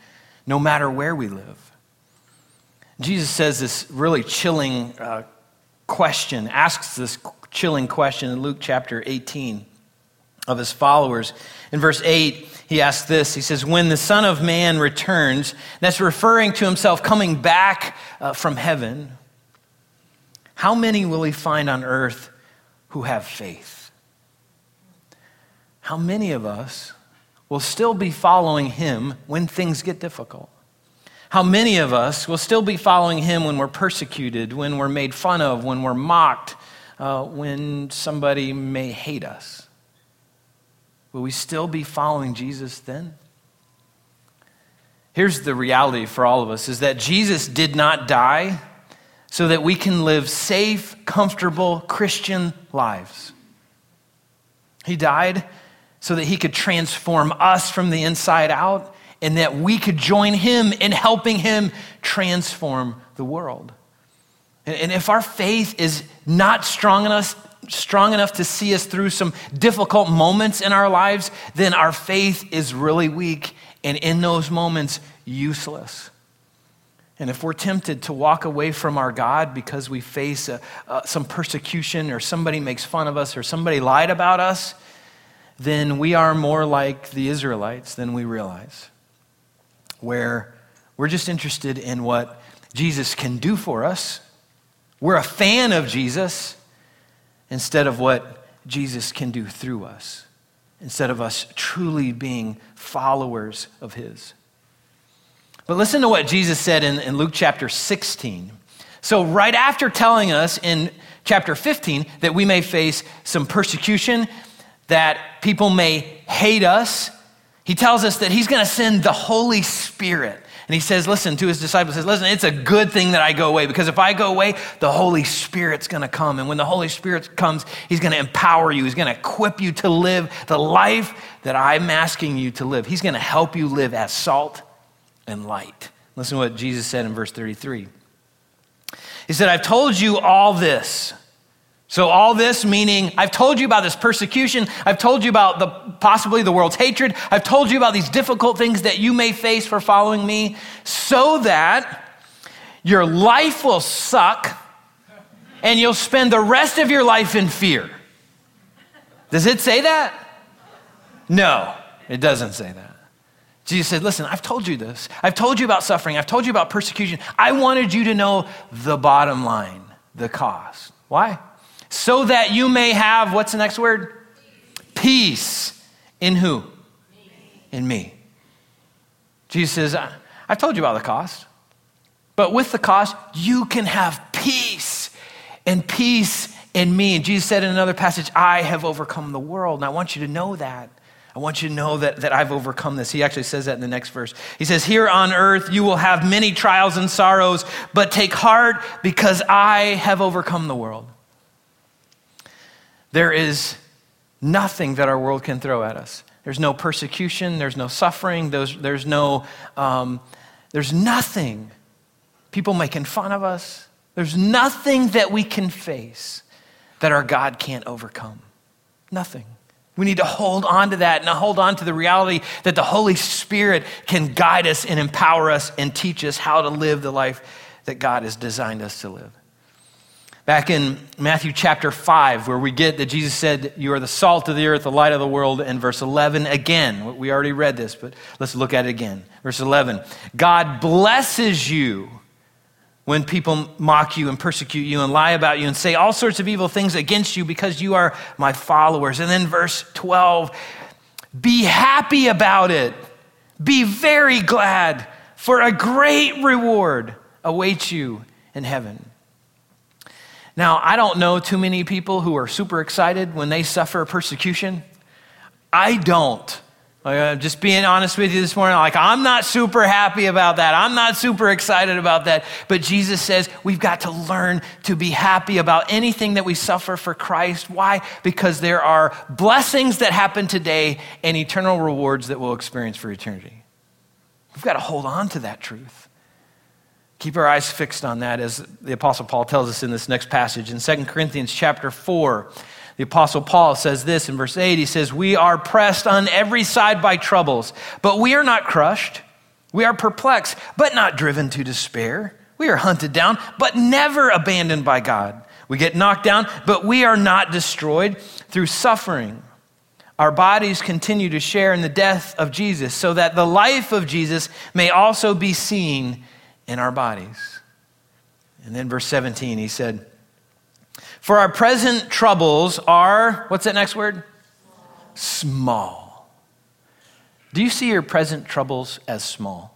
no 0.47 0.59
matter 0.59 0.89
where 0.89 1.15
we 1.15 1.27
live. 1.27 1.71
Jesus 2.99 3.29
says 3.29 3.59
this 3.59 3.85
really 3.91 4.23
chilling 4.23 4.97
uh, 4.97 5.23
question, 5.85 6.47
asks 6.47 6.95
this 6.95 7.19
chilling 7.51 7.87
question 7.87 8.31
in 8.31 8.41
Luke 8.41 8.57
chapter 8.59 9.03
18 9.05 9.65
of 10.47 10.57
his 10.57 10.71
followers. 10.71 11.33
In 11.71 11.79
verse 11.79 12.01
8, 12.03 12.47
he 12.67 12.81
asks 12.81 13.07
this 13.07 13.35
He 13.35 13.41
says, 13.41 13.63
When 13.63 13.89
the 13.89 13.97
Son 13.97 14.25
of 14.25 14.41
Man 14.43 14.79
returns, 14.79 15.53
that's 15.79 16.01
referring 16.01 16.53
to 16.53 16.65
himself 16.65 17.03
coming 17.03 17.41
back 17.41 17.95
uh, 18.19 18.33
from 18.33 18.55
heaven, 18.55 19.11
how 20.55 20.73
many 20.73 21.05
will 21.05 21.21
he 21.21 21.31
find 21.31 21.69
on 21.69 21.83
earth 21.83 22.31
who 22.89 23.03
have 23.03 23.25
faith? 23.25 23.76
How 25.88 25.95
many 25.95 26.34
of 26.34 26.45
us 26.45 26.91
will 27.47 27.62
still 27.62 27.93
be 27.93 28.12
following 28.12 28.65
him 28.65 29.13
when 29.26 29.47
things 29.47 29.82
get 29.82 30.02
difficult? 30.02 30.50
How 31.30 31.43
many 31.43 31.78
of 31.78 31.93
us 31.93 32.28
will 32.28 32.38
still 32.38 32.62
be 32.62 32.76
following 32.76 33.19
him 33.19 33.45
when 33.45 33.58
we're 33.58 33.69
persecuted, 33.69 34.52
when 34.52 34.78
we're 34.78 34.89
made 34.89 35.15
fun 35.15 35.39
of, 35.39 35.63
when 35.63 35.84
we're 35.84 35.93
mocked, 35.93 36.58
uh, 37.00 37.23
when 37.23 37.89
somebody 37.89 38.52
may 38.52 38.91
hate 38.91 39.23
us? 39.23 39.69
Will 41.13 41.21
we 41.21 41.32
still 41.32 41.69
be 41.69 41.84
following 41.84 42.34
Jesus 42.34 42.80
then? 42.80 43.13
Here's 45.13 45.43
the 45.43 45.56
reality 45.56 46.06
for 46.06 46.26
all 46.26 46.41
of 46.41 46.50
us 46.50 46.67
is 46.67 46.82
that 46.82 47.00
Jesus 47.00 47.47
did 47.47 47.78
not 47.78 48.10
die 48.10 48.60
so 49.32 49.47
that 49.47 49.63
we 49.63 49.76
can 49.76 50.04
live 50.04 50.30
safe, 50.30 50.97
comfortable 51.06 51.80
Christian 51.80 52.52
lives. 52.73 53.32
He 54.86 54.97
died 54.97 55.45
so 55.99 56.15
that 56.15 56.25
he 56.25 56.38
could 56.38 56.53
transform 56.53 57.33
us 57.39 57.71
from 57.71 57.89
the 57.89 58.03
inside 58.03 58.51
out 58.51 58.95
and 59.21 59.38
that 59.38 59.57
we 59.57 59.77
could 59.77 59.97
join 59.97 60.33
him 60.33 60.71
in 60.73 60.91
helping 60.91 61.39
him 61.39 61.71
transform 62.01 63.01
the 63.15 63.25
world. 63.25 63.71
And 64.65 64.91
if 64.91 65.10
our 65.10 65.21
faith 65.21 65.79
is 65.79 66.03
not 66.25 66.65
strong 66.65 67.05
enough, 67.05 67.36
strong 67.69 68.13
enough 68.13 68.33
to 68.33 68.43
see 68.43 68.75
us 68.75 68.86
through 68.86 69.10
some 69.10 69.33
difficult 69.57 70.10
moments 70.10 70.62
in 70.62 70.73
our 70.73 70.89
lives, 70.89 71.31
then 71.55 71.73
our 71.73 71.91
faith 71.91 72.53
is 72.53 72.73
really 72.73 73.10
weak 73.10 73.55
and 73.83 73.97
in 73.97 74.21
those 74.21 74.51
moments, 74.51 74.99
useless. 75.23 76.10
And 77.19 77.29
if 77.29 77.43
we're 77.43 77.53
tempted 77.53 78.03
to 78.03 78.13
walk 78.13 78.45
away 78.45 78.71
from 78.71 78.97
our 78.97 79.12
God 79.12 79.53
because 79.53 79.89
we 79.89 80.01
face 80.01 80.49
a, 80.49 80.60
some 81.05 81.25
persecution 81.25 82.12
or 82.12 82.19
somebody 82.19 82.60
makes 82.60 82.83
fun 82.83 83.07
of 83.07 83.17
us 83.17 83.38
or 83.38 83.43
somebody 83.43 83.79
lied 83.79 84.10
about 84.10 84.39
us, 84.39 84.75
then 85.59 85.97
we 85.97 86.13
are 86.13 86.35
more 86.35 86.65
like 86.65 87.11
the 87.11 87.29
Israelites 87.29 87.95
than 87.95 88.13
we 88.13 88.25
realize, 88.25 88.89
where 89.99 90.53
we're 90.97 91.07
just 91.07 91.29
interested 91.29 91.77
in 91.77 92.03
what 92.03 92.41
Jesus 92.73 93.15
can 93.15 93.37
do 93.37 93.55
for 93.55 93.83
us. 93.83 94.19
We're 94.99 95.15
a 95.15 95.23
fan 95.23 95.71
of 95.71 95.87
Jesus 95.87 96.55
instead 97.49 97.87
of 97.87 97.99
what 97.99 98.47
Jesus 98.67 99.11
can 99.11 99.31
do 99.31 99.45
through 99.45 99.85
us, 99.85 100.25
instead 100.81 101.09
of 101.09 101.21
us 101.21 101.47
truly 101.55 102.11
being 102.11 102.57
followers 102.75 103.67
of 103.81 103.93
His. 103.93 104.33
But 105.65 105.77
listen 105.77 106.01
to 106.01 106.09
what 106.09 106.27
Jesus 106.27 106.59
said 106.59 106.83
in, 106.83 106.99
in 106.99 107.17
Luke 107.17 107.31
chapter 107.33 107.67
16. 107.67 108.51
So, 109.01 109.23
right 109.23 109.53
after 109.53 109.89
telling 109.89 110.31
us 110.31 110.57
in 110.57 110.91
chapter 111.23 111.55
15 111.55 112.05
that 112.21 112.33
we 112.33 112.45
may 112.45 112.61
face 112.61 113.03
some 113.23 113.45
persecution, 113.45 114.27
that 114.88 115.41
people 115.41 115.69
may 115.69 116.00
hate 116.28 116.63
us, 116.63 117.12
he 117.63 117.76
tells 117.76 118.04
us 118.04 118.19
that 118.19 118.32
he's 118.32 118.47
going 118.47 118.63
to 118.63 118.69
send 118.69 119.04
the 119.04 119.12
Holy 119.12 119.62
Spirit. 119.62 120.41
And 120.67 120.73
he 120.73 120.82
says, 120.82 121.08
listen, 121.08 121.38
to 121.38 121.47
his 121.47 121.62
disciples, 121.62 121.95
says, 121.95 122.06
listen, 122.06 122.26
it's 122.28 122.43
a 122.43 122.52
good 122.52 122.91
thing 122.91 123.12
that 123.12 123.21
I 123.21 123.32
go 123.32 123.47
away 123.47 123.67
because 123.67 123.88
if 123.88 123.97
I 123.97 124.12
go 124.12 124.32
away, 124.32 124.54
the 124.82 124.91
Holy 124.91 125.23
Spirit's 125.23 125.88
going 125.88 126.02
to 126.02 126.10
come. 126.10 126.39
And 126.39 126.50
when 126.50 126.58
the 126.58 126.65
Holy 126.65 126.89
Spirit 126.89 127.38
comes, 127.38 127.65
he's 127.88 128.02
going 128.02 128.12
to 128.12 128.17
empower 128.17 128.71
you. 128.71 128.84
He's 128.84 128.95
going 128.95 129.13
to 129.13 129.17
equip 129.17 129.62
you 129.62 129.71
to 129.73 129.89
live 129.89 130.30
the 130.47 130.58
life 130.58 131.38
that 131.43 131.56
I'm 131.56 131.89
asking 131.89 132.38
you 132.38 132.52
to 132.52 132.65
live. 132.65 132.86
He's 132.86 133.02
going 133.02 133.13
to 133.13 133.19
help 133.19 133.56
you 133.56 133.67
live 133.67 133.93
as 133.93 134.12
salt 134.12 134.62
and 135.26 135.45
light. 135.45 135.89
Listen 136.17 136.38
to 136.38 136.43
what 136.43 136.56
Jesus 136.58 136.86
said 136.86 137.06
in 137.06 137.13
verse 137.13 137.32
33. 137.32 137.88
He 139.28 139.34
said, 139.34 139.47
I've 139.47 139.62
told 139.62 139.97
you 139.97 140.19
all 140.19 140.54
this. 140.54 141.13
So, 141.89 142.10
all 142.10 142.34
this 142.34 142.65
meaning, 142.65 143.13
I've 143.17 143.32
told 143.32 143.60
you 143.60 143.65
about 143.65 143.82
this 143.82 143.95
persecution. 143.95 144.67
I've 144.86 144.97
told 144.97 145.23
you 145.23 145.30
about 145.30 145.60
the, 145.60 145.67
possibly 145.67 146.43
the 146.43 146.52
world's 146.52 146.76
hatred. 146.76 147.15
I've 147.32 147.45
told 147.45 147.71
you 147.71 147.78
about 147.78 147.93
these 147.93 148.10
difficult 148.10 148.58
things 148.58 148.82
that 148.82 149.00
you 149.00 149.13
may 149.13 149.32
face 149.32 149.65
for 149.65 149.80
following 149.80 150.26
me, 150.26 150.58
so 150.84 151.39
that 151.39 152.04
your 152.84 153.06
life 153.06 153.63
will 153.63 153.80
suck 153.80 154.62
and 155.63 155.80
you'll 155.80 155.93
spend 155.93 156.32
the 156.32 156.39
rest 156.39 156.78
of 156.78 156.91
your 156.91 157.04
life 157.04 157.36
in 157.36 157.47
fear. 157.47 157.89
Does 159.30 159.45
it 159.45 159.62
say 159.62 159.82
that? 159.82 160.13
No, 161.30 161.73
it 162.10 162.19
doesn't 162.19 162.54
say 162.54 162.71
that. 162.71 162.95
Jesus 163.63 163.88
said, 163.88 164.04
Listen, 164.04 164.26
I've 164.26 164.41
told 164.41 164.67
you 164.67 164.76
this. 164.76 165.08
I've 165.23 165.36
told 165.36 165.60
you 165.60 165.65
about 165.65 165.84
suffering. 165.84 166.17
I've 166.17 166.26
told 166.26 166.45
you 166.45 166.52
about 166.52 166.69
persecution. 166.69 167.19
I 167.38 167.54
wanted 167.54 167.93
you 167.93 168.06
to 168.06 168.13
know 168.13 168.47
the 168.71 168.97
bottom 168.97 169.45
line, 169.45 169.84
the 170.15 170.30
cost. 170.30 170.91
Why? 171.08 171.39
So 171.89 172.26
that 172.26 172.52
you 172.52 172.69
may 172.69 172.91
have, 172.91 173.34
what's 173.34 173.52
the 173.52 173.58
next 173.58 173.80
word? 173.80 174.13
Peace. 174.95 175.73
In 176.19 176.36
who? 176.36 176.63
In 177.71 177.88
me. 177.88 178.13
Jesus 179.50 179.71
says, 179.71 179.95
I've 180.50 180.58
told 180.58 180.76
you 180.76 180.84
about 180.84 180.97
the 180.97 181.04
cost. 181.04 181.45
But 182.36 182.54
with 182.54 182.71
the 182.71 182.80
cost, 182.80 183.15
you 183.34 183.65
can 183.65 183.86
have 183.86 184.21
peace 184.32 185.10
and 185.65 185.88
peace 185.88 186.56
in 186.73 186.95
me. 186.95 187.15
And 187.15 187.26
Jesus 187.26 187.47
said 187.47 187.63
in 187.63 187.69
another 187.69 187.93
passage, 187.93 188.30
I 188.36 188.62
have 188.62 188.86
overcome 188.86 189.32
the 189.32 189.39
world. 189.39 189.80
And 189.80 189.86
I 189.86 189.89
want 189.89 190.15
you 190.15 190.26
to 190.26 190.32
know 190.32 190.56
that. 190.56 190.89
I 191.36 191.39
want 191.39 191.62
you 191.62 191.69
to 191.69 191.76
know 191.76 191.97
that, 191.97 192.21
that 192.21 192.34
I've 192.34 192.52
overcome 192.52 192.95
this. 192.95 193.12
He 193.12 193.21
actually 193.21 193.43
says 193.43 193.65
that 193.65 193.76
in 193.76 193.82
the 193.82 193.88
next 193.88 194.10
verse. 194.10 194.34
He 194.58 194.65
says, 194.65 194.84
Here 194.84 195.08
on 195.08 195.32
earth 195.32 195.71
you 195.71 195.84
will 195.84 195.97
have 195.97 196.28
many 196.28 196.52
trials 196.52 196.97
and 196.97 197.10
sorrows, 197.10 197.63
but 197.93 198.12
take 198.12 198.34
heart 198.34 198.78
because 199.04 199.43
I 199.47 199.95
have 199.95 200.19
overcome 200.19 200.67
the 200.67 200.76
world. 200.76 201.06
There 203.11 203.31
is 203.31 203.77
nothing 204.41 204.95
that 204.95 205.07
our 205.07 205.17
world 205.17 205.43
can 205.43 205.59
throw 205.59 205.83
at 205.83 205.97
us. 205.97 206.23
There's 206.43 206.59
no 206.59 206.73
persecution, 206.73 207.59
there's 207.59 207.75
no 207.75 207.87
suffering, 207.87 208.51
there's, 208.51 208.77
there's 208.77 209.05
no, 209.05 209.45
um, 209.75 210.21
there's 210.71 210.93
nothing. 210.93 211.71
People 212.51 212.73
making 212.73 213.03
fun 213.03 213.31
of 213.31 213.43
us. 213.43 213.87
There's 214.15 214.37
nothing 214.37 215.09
that 215.09 215.31
we 215.31 215.43
can 215.43 215.69
face 215.69 216.43
that 217.01 217.11
our 217.11 217.23
God 217.23 217.59
can't 217.59 217.85
overcome. 217.85 218.39
Nothing. 219.11 219.45
We 219.95 220.05
need 220.05 220.17
to 220.17 220.23
hold 220.23 220.63
on 220.63 220.91
to 220.91 220.97
that 220.97 221.21
and 221.21 221.29
hold 221.29 221.59
on 221.59 221.75
to 221.77 221.85
the 221.85 221.93
reality 221.93 222.41
that 222.63 222.75
the 222.75 222.83
Holy 222.83 223.15
Spirit 223.15 223.83
can 224.05 224.33
guide 224.33 224.67
us 224.67 224.85
and 224.85 224.99
empower 224.99 225.51
us 225.51 225.71
and 225.77 225.93
teach 225.93 226.23
us 226.23 226.37
how 226.37 226.61
to 226.61 226.69
live 226.69 227.01
the 227.01 227.11
life 227.11 227.41
that 227.85 227.95
God 227.95 228.23
has 228.23 228.35
designed 228.35 228.81
us 228.81 229.01
to 229.01 229.09
live. 229.09 229.31
Back 230.47 230.69
in 230.69 230.97
Matthew 231.19 231.51
chapter 231.51 231.91
5, 231.91 232.47
where 232.47 232.57
we 232.57 232.71
get 232.71 232.99
that 232.99 233.07
Jesus 233.07 233.33
said, 233.33 233.73
You 233.75 233.91
are 233.91 233.99
the 233.99 234.07
salt 234.07 234.47
of 234.47 234.55
the 234.55 234.67
earth, 234.67 234.83
the 234.83 234.91
light 234.91 235.12
of 235.12 235.19
the 235.19 235.27
world, 235.27 235.60
and 235.60 235.77
verse 235.77 236.01
11 236.01 236.47
again. 236.47 237.17
We 237.17 237.33
already 237.33 237.51
read 237.51 237.75
this, 237.75 237.95
but 237.95 238.13
let's 238.39 238.55
look 238.55 238.73
at 238.73 238.86
it 238.86 238.89
again. 238.89 239.25
Verse 239.43 239.60
11 239.60 239.99
God 240.38 240.79
blesses 240.79 241.69
you 241.69 242.07
when 243.03 243.25
people 243.25 243.69
mock 243.77 244.15
you 244.15 244.29
and 244.29 244.39
persecute 244.39 244.83
you 244.83 245.01
and 245.01 245.12
lie 245.12 245.31
about 245.31 245.60
you 245.60 245.67
and 245.67 245.75
say 245.75 245.95
all 245.95 246.13
sorts 246.13 246.39
of 246.39 246.47
evil 246.47 246.69
things 246.69 246.95
against 246.95 247.36
you 247.36 247.43
because 247.43 247.81
you 247.81 247.95
are 247.95 248.15
my 248.38 248.53
followers. 248.53 249.19
And 249.19 249.29
then 249.29 249.47
verse 249.47 249.83
12, 249.95 250.49
be 251.41 251.63
happy 251.63 252.27
about 252.27 252.71
it. 252.71 252.93
Be 253.62 253.83
very 253.83 254.39
glad, 254.39 255.10
for 255.36 255.60
a 255.60 255.73
great 255.73 256.41
reward 256.41 257.15
awaits 257.43 257.91
you 257.91 258.23
in 258.55 258.63
heaven. 258.63 259.06
Now, 260.57 260.81
I 260.83 260.95
don't 260.95 261.19
know 261.19 261.39
too 261.39 261.59
many 261.59 261.83
people 261.83 262.19
who 262.19 262.35
are 262.35 262.47
super 262.47 262.81
excited 262.81 263.35
when 263.35 263.49
they 263.49 263.61
suffer 263.61 264.03
persecution. 264.05 264.83
I 265.71 265.97
don't. 265.97 266.61
Uh, 267.05 267.35
just 267.35 267.61
being 267.61 267.85
honest 267.85 268.17
with 268.17 268.33
you 268.33 268.41
this 268.41 268.55
morning, 268.55 268.75
like, 268.75 268.95
I'm 268.95 269.23
not 269.23 269.45
super 269.45 269.87
happy 269.87 270.25
about 270.25 270.57
that. 270.57 270.73
I'm 270.73 270.95
not 270.95 271.15
super 271.15 271.49
excited 271.51 271.97
about 271.97 272.25
that. 272.25 272.43
But 272.67 272.81
Jesus 272.81 273.21
says 273.21 273.49
we've 273.63 273.79
got 273.79 274.01
to 274.01 274.11
learn 274.11 274.61
to 274.83 274.95
be 274.95 275.11
happy 275.11 275.59
about 275.59 275.93
anything 275.93 276.33
that 276.33 276.43
we 276.43 276.55
suffer 276.55 276.97
for 276.97 277.13
Christ. 277.13 277.69
Why? 277.69 278.01
Because 278.23 278.59
there 278.59 278.81
are 278.81 279.15
blessings 279.29 279.99
that 279.99 280.11
happen 280.11 280.47
today 280.47 280.97
and 281.23 281.37
eternal 281.37 281.79
rewards 281.79 282.27
that 282.27 282.39
we'll 282.39 282.53
experience 282.53 282.97
for 282.97 283.11
eternity. 283.11 283.63
We've 284.55 284.63
got 284.65 284.73
to 284.73 284.79
hold 284.79 285.05
on 285.05 285.29
to 285.29 285.39
that 285.39 285.61
truth. 285.61 286.06
Keep 287.19 287.38
our 287.38 287.47
eyes 287.47 287.71
fixed 287.71 288.06
on 288.06 288.19
that, 288.19 288.39
as 288.39 288.58
the 288.82 288.93
Apostle 288.93 289.25
Paul 289.25 289.45
tells 289.45 289.69
us 289.69 289.82
in 289.82 289.89
this 289.89 290.08
next 290.08 290.30
passage 290.30 290.69
in 290.71 290.80
2 290.80 291.06
Corinthians 291.06 291.51
chapter 291.51 291.89
4. 291.89 292.51
The 292.97 293.03
Apostle 293.03 293.41
Paul 293.41 293.75
says 293.75 294.06
this 294.06 294.30
in 294.30 294.38
verse 294.38 294.58
8. 294.58 294.77
He 294.77 294.86
says, 294.86 295.13
We 295.13 295.36
are 295.36 295.58
pressed 295.58 296.06
on 296.06 296.27
every 296.30 296.63
side 296.63 297.01
by 297.01 297.17
troubles, 297.17 297.73
but 298.01 298.19
we 298.19 298.36
are 298.36 298.43
not 298.43 298.65
crushed. 298.65 299.21
We 299.73 299.84
are 299.86 299.93
perplexed, 299.93 300.58
but 300.77 300.95
not 300.95 301.17
driven 301.17 301.49
to 301.51 301.63
despair. 301.63 302.36
We 302.58 302.69
are 302.69 302.75
hunted 302.75 303.13
down, 303.13 303.38
but 303.60 303.75
never 303.75 304.30
abandoned 304.30 304.86
by 304.86 304.99
God. 304.99 305.43
We 305.67 305.77
get 305.77 305.95
knocked 305.95 306.23
down, 306.23 306.47
but 306.65 306.86
we 306.86 307.03
are 307.03 307.17
not 307.17 307.51
destroyed 307.51 308.19
through 308.19 308.67
suffering. 308.67 309.43
Our 310.17 310.32
bodies 310.32 310.82
continue 310.82 311.30
to 311.30 311.39
share 311.39 311.73
in 311.73 311.82
the 311.82 311.89
death 311.89 312.36
of 312.39 312.51
Jesus, 312.51 312.95
so 312.95 313.13
that 313.13 313.36
the 313.36 313.45
life 313.45 313.91
of 313.91 314.08
Jesus 314.08 314.49
may 314.73 314.89
also 314.89 315.36
be 315.36 315.53
seen 315.53 316.23
in 316.67 316.80
our 316.80 316.91
bodies. 316.91 317.60
And 318.65 318.75
then, 318.75 318.89
verse 318.89 319.06
17, 319.06 319.58
he 319.58 319.67
said, 319.67 320.06
for 321.21 321.39
our 321.39 321.49
present 321.49 322.10
troubles 322.10 322.80
are, 322.80 323.45
what's 323.49 323.65
that 323.65 323.75
next 323.75 323.95
word? 323.95 324.23
Small. 325.13 326.30
Do 327.53 327.63
you 327.63 327.69
see 327.69 327.89
your 327.89 328.01
present 328.01 328.45
troubles 328.45 328.99
as 329.08 329.23
small? 329.23 329.73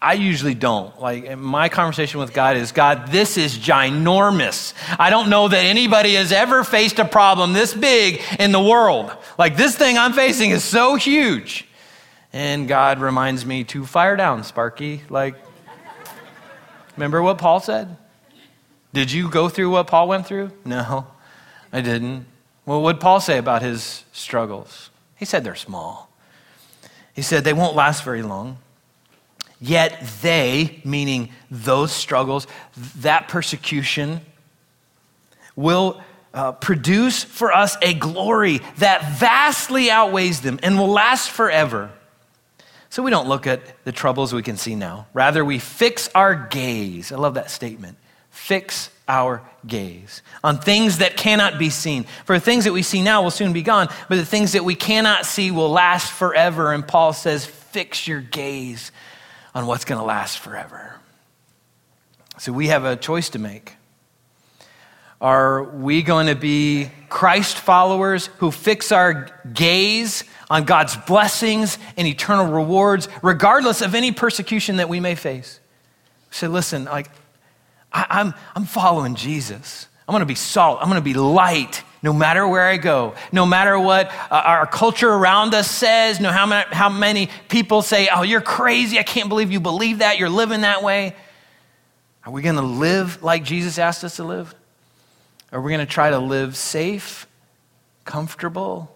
I 0.00 0.14
usually 0.14 0.54
don't. 0.54 1.00
Like, 1.00 1.38
my 1.38 1.70
conversation 1.70 2.20
with 2.20 2.34
God 2.34 2.56
is 2.56 2.72
God, 2.72 3.08
this 3.08 3.38
is 3.38 3.56
ginormous. 3.56 4.74
I 4.98 5.08
don't 5.10 5.30
know 5.30 5.48
that 5.48 5.64
anybody 5.64 6.14
has 6.14 6.30
ever 6.30 6.62
faced 6.62 6.98
a 6.98 7.06
problem 7.06 7.52
this 7.52 7.72
big 7.72 8.20
in 8.38 8.52
the 8.52 8.60
world. 8.60 9.10
Like, 9.38 9.56
this 9.56 9.76
thing 9.76 9.96
I'm 9.96 10.12
facing 10.12 10.50
is 10.50 10.62
so 10.62 10.96
huge. 10.96 11.66
And 12.34 12.66
God 12.66 12.98
reminds 12.98 13.46
me 13.46 13.62
to 13.62 13.86
fire 13.86 14.16
down, 14.16 14.42
Sparky. 14.42 15.02
Like, 15.08 15.36
remember 16.96 17.22
what 17.22 17.38
Paul 17.38 17.60
said? 17.60 17.96
Did 18.92 19.12
you 19.12 19.30
go 19.30 19.48
through 19.48 19.70
what 19.70 19.86
Paul 19.86 20.08
went 20.08 20.26
through? 20.26 20.50
No, 20.64 21.06
I 21.72 21.80
didn't. 21.80 22.26
Well, 22.66 22.82
what 22.82 22.94
did 22.94 23.00
Paul 23.00 23.20
say 23.20 23.38
about 23.38 23.62
his 23.62 24.04
struggles? 24.10 24.90
He 25.14 25.24
said 25.24 25.44
they're 25.44 25.54
small. 25.54 26.10
He 27.14 27.22
said 27.22 27.44
they 27.44 27.52
won't 27.52 27.76
last 27.76 28.02
very 28.02 28.22
long. 28.22 28.58
Yet 29.60 30.04
they, 30.20 30.80
meaning 30.84 31.30
those 31.52 31.92
struggles, 31.92 32.48
that 32.96 33.28
persecution, 33.28 34.22
will 35.54 36.02
uh, 36.34 36.50
produce 36.50 37.22
for 37.22 37.52
us 37.52 37.76
a 37.80 37.94
glory 37.94 38.60
that 38.78 39.20
vastly 39.20 39.88
outweighs 39.88 40.40
them 40.40 40.58
and 40.64 40.76
will 40.76 40.90
last 40.90 41.30
forever. 41.30 41.92
So 42.94 43.02
we 43.02 43.10
don't 43.10 43.26
look 43.26 43.48
at 43.48 43.82
the 43.82 43.90
troubles 43.90 44.32
we 44.32 44.44
can 44.44 44.56
see 44.56 44.76
now. 44.76 45.08
Rather, 45.14 45.44
we 45.44 45.58
fix 45.58 46.08
our 46.14 46.36
gaze. 46.36 47.10
I 47.10 47.16
love 47.16 47.34
that 47.34 47.50
statement. 47.50 47.98
Fix 48.30 48.88
our 49.08 49.42
gaze 49.66 50.22
on 50.44 50.58
things 50.60 50.98
that 50.98 51.16
cannot 51.16 51.58
be 51.58 51.70
seen. 51.70 52.04
For 52.24 52.36
the 52.36 52.40
things 52.40 52.66
that 52.66 52.72
we 52.72 52.84
see 52.84 53.02
now 53.02 53.20
will 53.24 53.32
soon 53.32 53.52
be 53.52 53.62
gone, 53.62 53.88
but 54.08 54.14
the 54.14 54.24
things 54.24 54.52
that 54.52 54.64
we 54.64 54.76
cannot 54.76 55.26
see 55.26 55.50
will 55.50 55.70
last 55.70 56.12
forever. 56.12 56.72
And 56.72 56.86
Paul 56.86 57.12
says, 57.12 57.44
fix 57.44 58.06
your 58.06 58.20
gaze 58.20 58.92
on 59.56 59.66
what's 59.66 59.84
going 59.84 59.98
to 59.98 60.06
last 60.06 60.38
forever. 60.38 60.94
So 62.38 62.52
we 62.52 62.68
have 62.68 62.84
a 62.84 62.94
choice 62.94 63.30
to 63.30 63.40
make. 63.40 63.74
Are 65.20 65.64
we 65.64 66.02
going 66.02 66.28
to 66.28 66.36
be 66.36 66.90
Christ 67.08 67.56
followers 67.56 68.26
who 68.38 68.52
fix 68.52 68.92
our 68.92 69.26
gaze 69.52 70.22
on 70.50 70.64
God's 70.64 70.96
blessings 70.96 71.78
and 71.96 72.06
eternal 72.06 72.46
rewards, 72.46 73.08
regardless 73.22 73.80
of 73.80 73.94
any 73.94 74.12
persecution 74.12 74.76
that 74.76 74.88
we 74.88 75.00
may 75.00 75.14
face? 75.14 75.60
Say, 76.30 76.48
listen, 76.48 76.84
like, 76.84 77.10
I, 77.92 78.06
I'm, 78.10 78.34
I'm 78.54 78.64
following 78.64 79.14
Jesus. 79.14 79.86
I'm 80.06 80.12
going 80.12 80.20
to 80.20 80.26
be 80.26 80.34
salt. 80.34 80.80
I'm 80.80 80.88
going 80.88 81.00
to 81.00 81.04
be 81.04 81.14
light 81.14 81.82
no 82.02 82.12
matter 82.12 82.46
where 82.46 82.66
I 82.66 82.76
go, 82.76 83.14
no 83.32 83.46
matter 83.46 83.78
what 83.78 84.08
uh, 84.30 84.42
our 84.44 84.66
culture 84.66 85.10
around 85.10 85.54
us 85.54 85.70
says, 85.70 86.20
no 86.20 86.30
how 86.30 86.44
many, 86.44 86.66
how 86.70 86.90
many 86.90 87.30
people 87.48 87.80
say, 87.80 88.10
oh, 88.14 88.20
you're 88.20 88.42
crazy. 88.42 88.98
I 88.98 89.02
can't 89.02 89.30
believe 89.30 89.50
you 89.50 89.58
believe 89.58 90.00
that. 90.00 90.18
You're 90.18 90.28
living 90.28 90.60
that 90.60 90.82
way. 90.82 91.16
Are 92.26 92.32
we 92.32 92.42
going 92.42 92.56
to 92.56 92.62
live 92.62 93.22
like 93.22 93.42
Jesus 93.42 93.78
asked 93.78 94.04
us 94.04 94.16
to 94.16 94.24
live? 94.24 94.54
Are 95.50 95.62
we 95.62 95.72
going 95.72 95.86
to 95.86 95.90
try 95.90 96.10
to 96.10 96.18
live 96.18 96.56
safe, 96.56 97.26
comfortable 98.04 98.93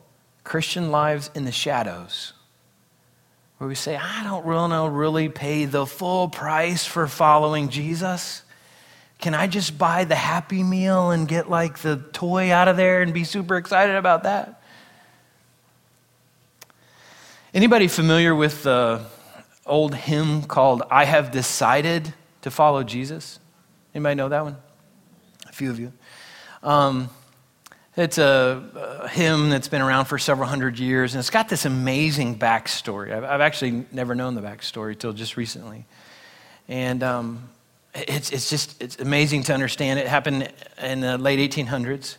Christian 0.49 0.91
lives 0.91 1.31
in 1.35 1.45
the 1.45 1.53
shadows? 1.53 2.33
Where 3.59 3.69
we 3.69 3.75
say, 3.75 3.97
I 3.97 4.25
don't 4.25 4.47
really, 4.47 4.89
really 4.89 5.29
pay 5.29 5.67
the 5.67 5.85
full 5.85 6.31
price 6.31 6.87
for 6.87 7.07
following 7.07 7.69
Jesus. 7.69 8.43
Can 9.19 9.35
I 9.35 9.47
just 9.47 9.77
buy 9.77 10.05
the 10.05 10.15
Happy 10.15 10.63
Meal 10.63 11.11
and 11.11 11.29
get 11.29 11.51
like 11.51 11.81
the 11.81 11.97
toy 12.15 12.51
out 12.51 12.67
of 12.67 12.79
there 12.79 13.03
and 13.03 13.13
be 13.13 13.25
super 13.25 13.59
excited 13.59 13.95
about 13.95 14.23
that? 14.23 14.63
Anybody 17.53 17.87
familiar 17.87 18.35
with 18.35 18.63
the 18.63 19.05
old 19.67 19.95
hymn 19.95 20.45
called 20.45 20.83
I 20.91 21.05
Have 21.05 21.31
Decided 21.31 22.15
to 22.41 22.51
Follow 22.51 22.83
Jesus? 22.85 23.39
Anybody 23.95 24.15
know 24.15 24.31
that 24.31 24.45
one? 24.45 24.57
A 25.47 25.53
few 25.53 25.69
of 25.71 25.79
you. 25.79 25.93
Um, 26.63 27.11
it's 27.99 28.19
a, 28.19 29.01
a, 29.03 29.09
hymn 29.09 29.51
that's 29.51 29.69
been 29.69 29.83
around 29.83 30.05
for 30.05 30.19
several 30.19 30.49
hundred 30.49 30.79
years, 30.79 31.15
and 31.15 31.19
it's 31.19 31.31
got 31.31 31.49
this 31.49 31.65
amazing 31.65 32.39
backstory. 32.39 33.13
I've, 33.13 33.25
I've 33.25 33.41
actually 33.41 33.85
never 33.91 34.15
known 34.15 34.35
the 34.35 34.41
backstory 34.41 34.97
till 34.97 35.13
just 35.13 35.37
recently. 35.37 35.85
And 36.69 37.03
um, 37.03 37.49
it's, 37.95 38.31
it's 38.31 38.49
just 38.49 38.81
it's 38.81 38.99
amazing 38.99 39.43
to 39.45 39.55
understand. 39.55 39.99
It 39.99 40.07
happened 40.07 40.53
in 40.81 41.01
the 41.01 41.19
late 41.19 41.51
1800s. 41.51 42.17